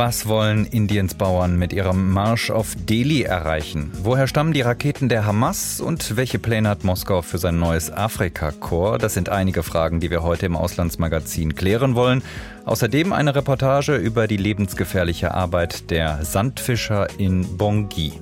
Was 0.00 0.26
wollen 0.26 0.64
Indiens 0.64 1.12
Bauern 1.12 1.58
mit 1.58 1.74
ihrem 1.74 2.10
Marsch 2.10 2.50
auf 2.50 2.74
Delhi 2.74 3.20
erreichen? 3.20 3.92
Woher 4.02 4.26
stammen 4.26 4.54
die 4.54 4.62
Raketen 4.62 5.10
der 5.10 5.26
Hamas 5.26 5.78
und 5.78 6.16
welche 6.16 6.38
Pläne 6.38 6.70
hat 6.70 6.84
Moskau 6.84 7.20
für 7.20 7.36
sein 7.36 7.58
neues 7.58 7.92
Afrika-Korps? 7.92 9.02
Das 9.02 9.12
sind 9.12 9.28
einige 9.28 9.62
Fragen, 9.62 10.00
die 10.00 10.10
wir 10.10 10.22
heute 10.22 10.46
im 10.46 10.56
Auslandsmagazin 10.56 11.54
klären 11.54 11.96
wollen. 11.96 12.22
Außerdem 12.64 13.12
eine 13.12 13.34
Reportage 13.34 13.94
über 13.96 14.26
die 14.26 14.38
lebensgefährliche 14.38 15.34
Arbeit 15.34 15.90
der 15.90 16.24
Sandfischer 16.24 17.08
in 17.18 17.58
Bongi. 17.58 18.14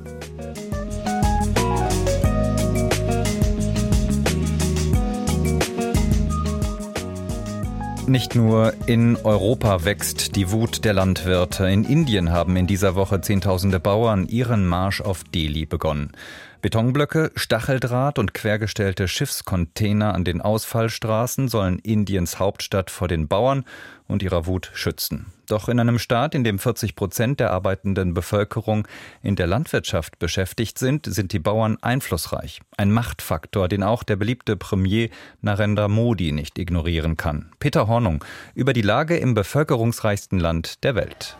Nicht 8.09 8.35
nur 8.35 8.73
in 8.87 9.17
Europa 9.17 9.85
wächst 9.85 10.35
die 10.35 10.51
Wut 10.51 10.87
der 10.87 10.95
Landwirte. 10.95 11.69
In 11.69 11.85
Indien 11.85 12.33
haben 12.33 12.57
in 12.57 12.67
dieser 12.67 12.95
Woche 12.95 13.21
Zehntausende 13.21 13.81
Bauern 13.81 14.27
ihren 14.27 14.67
Marsch 14.67 15.03
auf 15.03 15.25
Delhi 15.25 15.67
begonnen. 15.67 16.13
Betonblöcke, 16.61 17.31
Stacheldraht 17.37 18.19
und 18.19 18.35
quergestellte 18.35 19.07
Schiffscontainer 19.07 20.13
an 20.13 20.25
den 20.25 20.41
Ausfallstraßen 20.41 21.47
sollen 21.47 21.79
Indiens 21.79 22.41
Hauptstadt 22.41 22.91
vor 22.91 23.07
den 23.07 23.29
Bauern 23.29 23.65
und 24.09 24.25
ihrer 24.25 24.47
Wut 24.47 24.73
schützen. 24.75 25.27
Doch 25.47 25.69
in 25.69 25.79
einem 25.79 26.01
Staat, 26.01 26.35
in 26.35 26.43
dem 26.43 26.59
40 26.59 26.97
Prozent 26.97 27.39
der 27.39 27.53
arbeitenden 27.53 28.13
Bevölkerung 28.13 28.89
in 29.23 29.37
der 29.37 29.47
Landwirtschaft 29.47 30.19
beschäftigt 30.19 30.81
sind, 30.81 31.07
sind 31.07 31.33
die 31.33 31.39
Bauern 31.39 31.79
einflussreich. 31.81 32.61
Ein 32.77 32.91
Machtfaktor, 32.91 33.69
den 33.69 33.85
auch 33.85 34.03
der 34.03 34.17
beliebte 34.17 34.57
Premier 34.57 35.11
Narendra 35.41 35.87
Modi 35.87 36.33
nicht 36.33 36.59
ignorieren 36.59 37.17
kann. 37.17 37.53
Peter 37.61 37.87
Hornung 37.87 38.25
über 38.57 38.73
die 38.73 38.83
Lage 38.83 39.17
im 39.17 39.35
bevölkerungsreichsten 39.35 40.41
Land 40.41 40.83
der 40.83 40.97
Welt. 40.97 41.37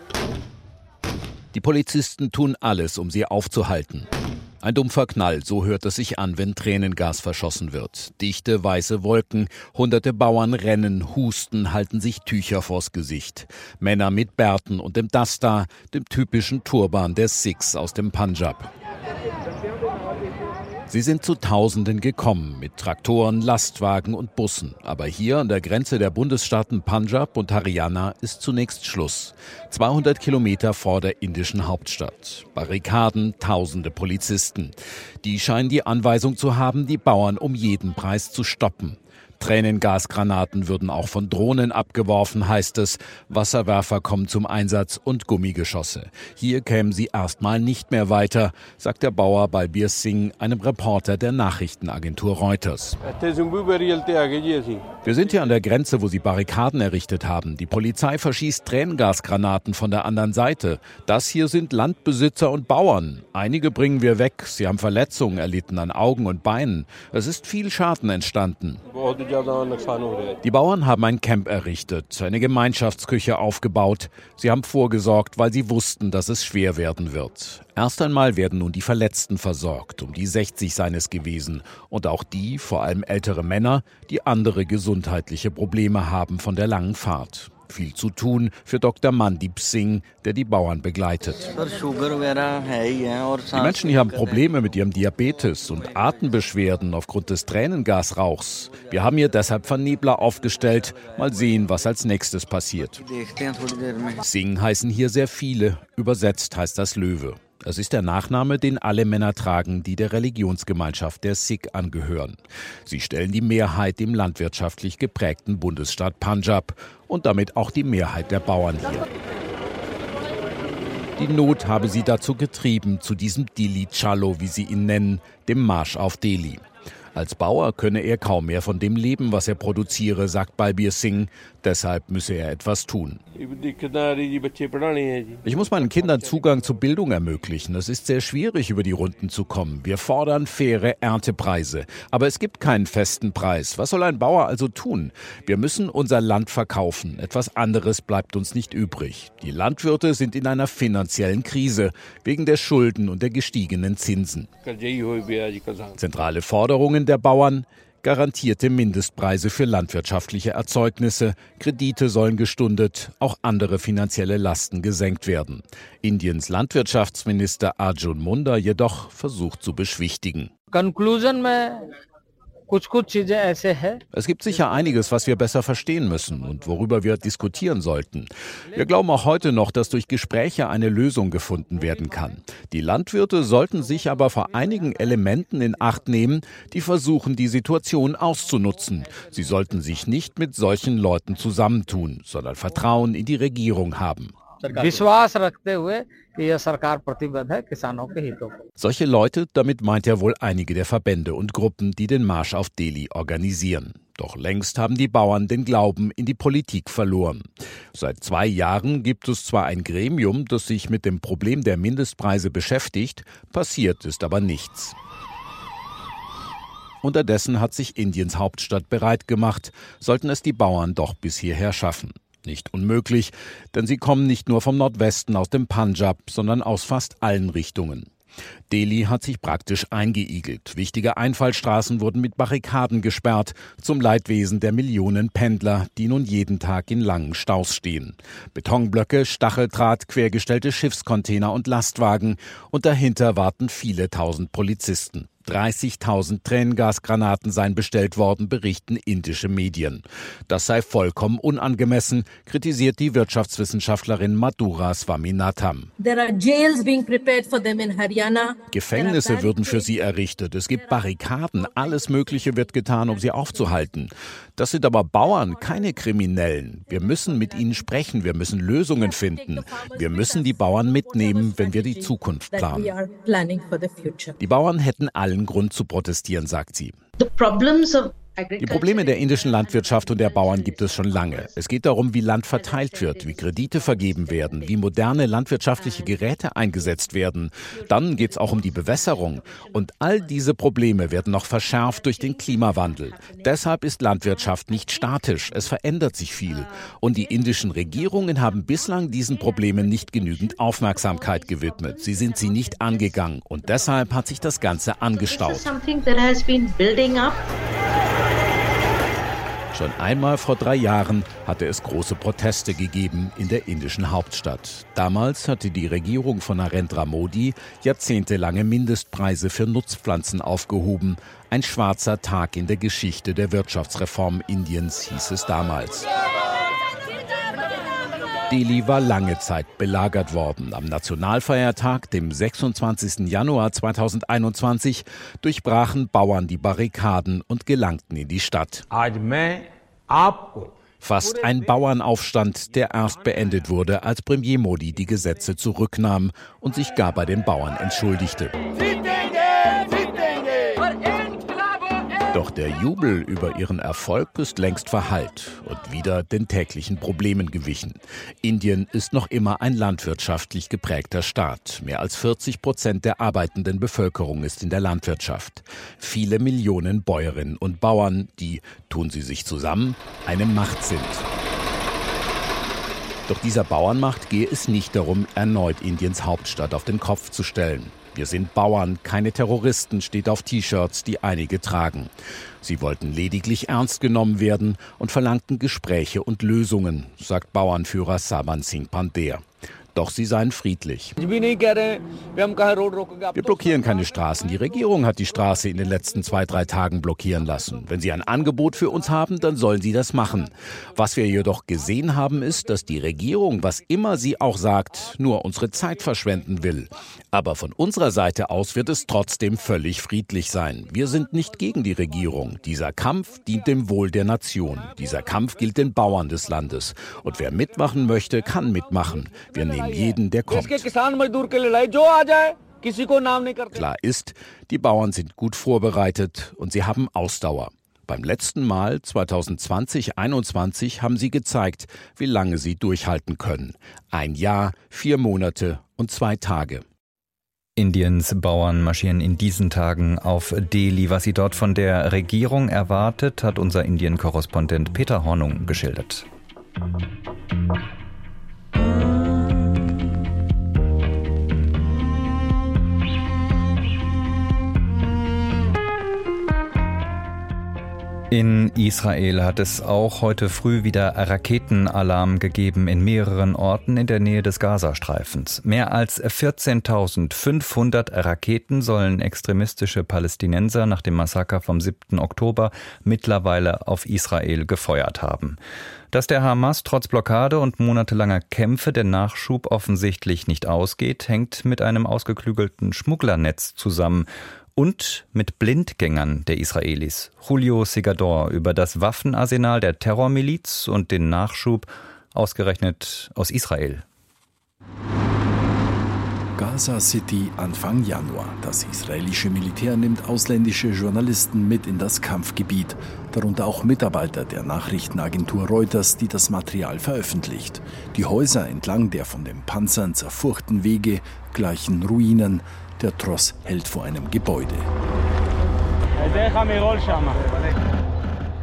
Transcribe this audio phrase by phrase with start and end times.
[1.57, 4.07] Die Polizisten tun alles, um sie aufzuhalten.
[4.61, 8.21] Ein dumpfer Knall, so hört es sich an, wenn Tränengas verschossen wird.
[8.21, 13.47] Dichte weiße Wolken, hunderte Bauern rennen, husten, halten sich Tücher vors Gesicht.
[13.79, 18.73] Männer mit Bärten und dem Dasta, dem typischen Turban der Sikhs aus dem Punjab.
[20.91, 24.75] Sie sind zu Tausenden gekommen mit Traktoren, Lastwagen und Bussen.
[24.83, 29.35] Aber hier an der Grenze der Bundesstaaten Punjab und Haryana ist zunächst Schluss.
[29.69, 32.47] 200 Kilometer vor der indischen Hauptstadt.
[32.55, 34.71] Barrikaden, tausende Polizisten.
[35.27, 38.97] Die scheinen die Anweisung zu haben, die Bauern um jeden Preis zu stoppen.
[39.39, 42.99] Tränengasgranaten würden auch von Drohnen abgeworfen, heißt es.
[43.29, 46.11] Wasserwerfer kommen zum Einsatz und Gummigeschosse.
[46.35, 51.33] Hier kämen sie erstmal nicht mehr weiter, sagt der Bauer Balbir Singh, einem Reporter der
[51.33, 52.97] Nachrichtenagentur Reuters.
[55.05, 57.57] Wir sind hier an der Grenze, wo sie Barrikaden errichtet haben.
[57.57, 60.81] Die Polizei verschießt Tränengasgranaten von der anderen Seite.
[61.07, 63.23] Das hier sind Landbesitzer und Bauern.
[63.33, 64.43] Einige bringen wir weg.
[64.47, 66.87] Sie haben Verletzungen erlitten an Augen und Beinen.
[67.13, 68.79] Es ist viel Schaden entstanden.
[70.45, 74.09] Die Bauern haben ein Camp errichtet, eine Gemeinschaftsküche aufgebaut.
[74.37, 77.63] Sie haben vorgesorgt, weil sie wussten, dass es schwer werden wird.
[77.77, 81.63] Erst einmal werden nun die Verletzten versorgt, um die 60 seines gewesen.
[81.91, 86.95] Und auch die, vor allem ältere Männer, die andere gesundheitliche Probleme haben von der langen
[86.95, 89.13] Fahrt viel zu tun für Dr.
[89.13, 91.55] Mandip Singh, der die Bauern begleitet.
[93.53, 98.71] Die Menschen hier haben Probleme mit ihrem Diabetes und Atembeschwerden aufgrund des Tränengasrauchs.
[98.91, 100.95] Wir haben hier deshalb Vernebler aufgestellt.
[101.19, 103.03] Mal sehen, was als nächstes passiert.
[104.23, 105.79] Singh heißen hier sehr viele.
[105.97, 107.35] Übersetzt heißt das Löwe.
[107.69, 112.39] Es ist der Nachname, den alle Männer tragen, die der Religionsgemeinschaft der Sikh angehören.
[112.87, 116.75] Sie stellen die Mehrheit im landwirtschaftlich geprägten Bundesstaat Punjab
[117.09, 119.07] und damit auch die Mehrheit der Bauern hier.
[121.21, 125.61] Die Not habe sie dazu getrieben, zu diesem Dili Chalo, wie sie ihn nennen, dem
[125.61, 126.59] Marsch auf Delhi.
[127.19, 131.29] Als Bauer könne er kaum mehr von dem leben, was er produziere, sagt Balbir Singh.
[131.69, 133.21] Deshalb müsse er etwas tun.
[135.45, 137.75] Ich muss meinen Kindern Zugang zu Bildung ermöglichen.
[137.75, 139.83] Es ist sehr schwierig, über die Runden zu kommen.
[139.85, 141.85] Wir fordern faire Erntepreise.
[142.11, 143.77] Aber es gibt keinen festen Preis.
[143.77, 145.13] Was soll ein Bauer also tun?
[145.45, 147.19] Wir müssen unser Land verkaufen.
[147.19, 149.31] Etwas anderes bleibt uns nicht übrig.
[149.43, 151.91] Die Landwirte sind in einer finanziellen Krise
[152.25, 154.49] wegen der Schulden und der gestiegenen Zinsen.
[155.97, 157.67] Zentrale Forderungen der Bauern
[158.09, 165.63] garantierte Mindestpreise für landwirtschaftliche Erzeugnisse, Kredite sollen gestundet, auch andere finanzielle Lasten gesenkt werden.
[166.01, 170.49] Indiens Landwirtschaftsminister Arjun Munda jedoch versucht zu beschwichtigen.
[174.13, 178.27] Es gibt sicher einiges, was wir besser verstehen müssen und worüber wir diskutieren sollten.
[178.75, 182.43] Wir glauben auch heute noch, dass durch Gespräche eine Lösung gefunden werden kann.
[182.75, 186.43] Die Landwirte sollten sich aber vor einigen Elementen in Acht nehmen,
[186.75, 189.05] die versuchen, die Situation auszunutzen.
[189.31, 194.29] Sie sollten sich nicht mit solchen Leuten zusammentun, sondern Vertrauen in die Regierung haben.
[198.75, 202.71] Solche Leute, damit meint er wohl einige der Verbände und Gruppen, die den Marsch auf
[202.71, 203.95] Delhi organisieren.
[204.17, 207.43] Doch längst haben die Bauern den Glauben in die Politik verloren.
[207.93, 212.51] Seit zwei Jahren gibt es zwar ein Gremium, das sich mit dem Problem der Mindestpreise
[212.51, 213.23] beschäftigt,
[213.53, 214.97] passiert ist aber nichts.
[217.01, 219.71] Unterdessen hat sich Indiens Hauptstadt bereit gemacht,
[220.01, 222.13] sollten es die Bauern doch bis hierher schaffen.
[222.47, 223.31] Nicht unmöglich,
[223.75, 228.05] denn sie kommen nicht nur vom Nordwesten aus dem Punjab, sondern aus fast allen Richtungen.
[228.73, 230.77] Delhi hat sich praktisch eingeigelt.
[230.77, 236.91] Wichtige Einfallstraßen wurden mit Barrikaden gesperrt, zum Leidwesen der Millionen Pendler, die nun jeden Tag
[236.91, 238.15] in langen Staus stehen.
[238.55, 242.37] Betonblöcke, Stacheldraht, quergestellte Schiffscontainer und Lastwagen
[242.71, 245.29] und dahinter warten viele tausend Polizisten.
[245.51, 250.03] 30.000 Tränengasgranaten seien bestellt worden, berichten indische Medien.
[250.49, 255.91] Das sei vollkommen unangemessen, kritisiert die Wirtschaftswissenschaftlerin Madhura Swaminatham.
[258.71, 260.55] Gefängnisse würden für sie errichtet.
[260.55, 261.67] Es gibt Barrikaden.
[261.75, 264.09] Alles Mögliche wird getan, um sie aufzuhalten.
[264.57, 266.85] Das sind aber Bauern, keine Kriminellen.
[266.89, 268.25] Wir müssen mit ihnen sprechen.
[268.25, 269.61] Wir müssen Lösungen finden.
[269.97, 272.85] Wir müssen die Bauern mitnehmen, wenn wir die Zukunft planen.
[274.41, 276.93] Die Bauern hätten allen allen Grund zu protestieren, sagt sie.
[278.51, 281.49] Die Probleme der indischen Landwirtschaft und der Bauern gibt es schon lange.
[281.57, 286.55] Es geht darum, wie Land verteilt wird, wie Kredite vergeben werden, wie moderne landwirtschaftliche Geräte
[286.55, 287.51] eingesetzt werden.
[287.89, 289.43] Dann geht es auch um die Bewässerung.
[289.73, 293.13] Und all diese Probleme werden noch verschärft durch den Klimawandel.
[293.45, 295.51] Deshalb ist Landwirtschaft nicht statisch.
[295.53, 296.65] Es verändert sich viel.
[297.01, 302.01] Und die indischen Regierungen haben bislang diesen Problemen nicht genügend Aufmerksamkeit gewidmet.
[302.01, 303.43] Sie sind sie nicht angegangen.
[303.49, 305.61] Und deshalb hat sich das Ganze angestaut.
[309.77, 314.87] Schon einmal vor drei Jahren hatte es große Proteste gegeben in der indischen Hauptstadt.
[314.95, 321.17] Damals hatte die Regierung von Narendra Modi jahrzehntelange Mindestpreise für Nutzpflanzen aufgehoben.
[321.51, 326.07] Ein schwarzer Tag in der Geschichte der Wirtschaftsreform Indiens hieß es damals.
[328.51, 330.73] Delhi war lange Zeit belagert worden.
[330.73, 333.29] Am Nationalfeiertag, dem 26.
[333.29, 335.05] Januar 2021,
[335.43, 338.85] durchbrachen Bauern die Barrikaden und gelangten in die Stadt.
[341.01, 346.95] Fast ein Bauernaufstand, der erst beendet wurde, als Premier Modi die Gesetze zurücknahm und sich
[346.95, 348.51] gar bei den Bauern entschuldigte.
[352.39, 357.95] Doch der Jubel über ihren Erfolg ist längst verhallt und wieder den täglichen Problemen gewichen.
[358.43, 361.83] Indien ist noch immer ein landwirtschaftlich geprägter Staat.
[361.85, 365.65] Mehr als 40 Prozent der arbeitenden Bevölkerung ist in der Landwirtschaft.
[365.99, 371.01] Viele Millionen Bäuerinnen und Bauern, die, tun sie sich zusammen, eine Macht sind.
[373.29, 377.91] Doch dieser Bauernmacht gehe es nicht darum, erneut Indiens Hauptstadt auf den Kopf zu stellen.
[378.19, 382.11] Wir sind Bauern, keine Terroristen, steht auf T-Shirts, die einige tragen.
[382.61, 388.89] Sie wollten lediglich ernst genommen werden und verlangten Gespräche und Lösungen, sagt Bauernführer Saban Singh
[388.91, 389.37] Pandey.
[389.99, 391.13] Doch sie seien friedlich.
[391.17, 391.27] Wir
[393.43, 394.49] blockieren keine Straßen.
[394.49, 397.83] Die Regierung hat die Straße in den letzten zwei, drei Tagen blockieren lassen.
[397.89, 400.51] Wenn sie ein Angebot für uns haben, dann sollen sie das machen.
[400.95, 405.45] Was wir jedoch gesehen haben, ist, dass die Regierung, was immer sie auch sagt, nur
[405.45, 406.87] unsere Zeit verschwenden will.
[407.33, 410.87] Aber von unserer Seite aus wird es trotzdem völlig friedlich sein.
[410.93, 412.61] Wir sind nicht gegen die Regierung.
[412.65, 414.81] Dieser Kampf dient dem Wohl der Nation.
[414.97, 416.95] Dieser Kampf gilt den Bauern des Landes.
[417.25, 419.29] Und wer mitmachen möchte, kann mitmachen.
[419.53, 420.63] Wir nehmen jeden, der kommt.
[423.73, 424.35] Klar ist,
[424.71, 427.71] die Bauern sind gut vorbereitet und sie haben Ausdauer.
[428.07, 431.85] Beim letzten Mal 2020-21 haben sie gezeigt,
[432.17, 433.75] wie lange sie durchhalten können.
[434.11, 436.81] Ein Jahr, vier Monate und zwei Tage.
[437.75, 441.11] Indiens Bauern marschieren in diesen Tagen auf Delhi.
[441.11, 446.27] Was sie dort von der Regierung erwartet, hat unser Indien-Korrespondent Peter Hornung geschildert.
[458.31, 464.21] In Israel hat es auch heute früh wieder Raketenalarm gegeben in mehreren Orten in der
[464.21, 465.65] Nähe des Gazastreifens.
[465.65, 472.19] Mehr als 14.500 Raketen sollen extremistische Palästinenser nach dem Massaker vom 7.
[472.19, 472.71] Oktober
[473.03, 475.57] mittlerweile auf Israel gefeuert haben.
[476.11, 481.81] Dass der Hamas trotz Blockade und monatelanger Kämpfe der Nachschub offensichtlich nicht ausgeht, hängt mit
[481.81, 484.27] einem ausgeklügelten Schmugglernetz zusammen
[484.79, 487.33] und mit Blindgängern der Israelis.
[487.49, 491.87] Julio Segador über das Waffenarsenal der Terrormiliz und den Nachschub
[492.33, 494.05] ausgerechnet aus Israel.
[496.57, 498.49] Gaza City Anfang Januar.
[498.63, 502.95] Das israelische Militär nimmt ausländische Journalisten mit in das Kampfgebiet,
[503.33, 507.83] darunter auch Mitarbeiter der Nachrichtenagentur Reuters, die das Material veröffentlicht.
[508.17, 511.21] Die Häuser entlang der von den Panzern zerfurchten Wege
[511.53, 512.63] gleichen Ruinen.
[513.01, 514.75] Der Tross hält vor einem Gebäude.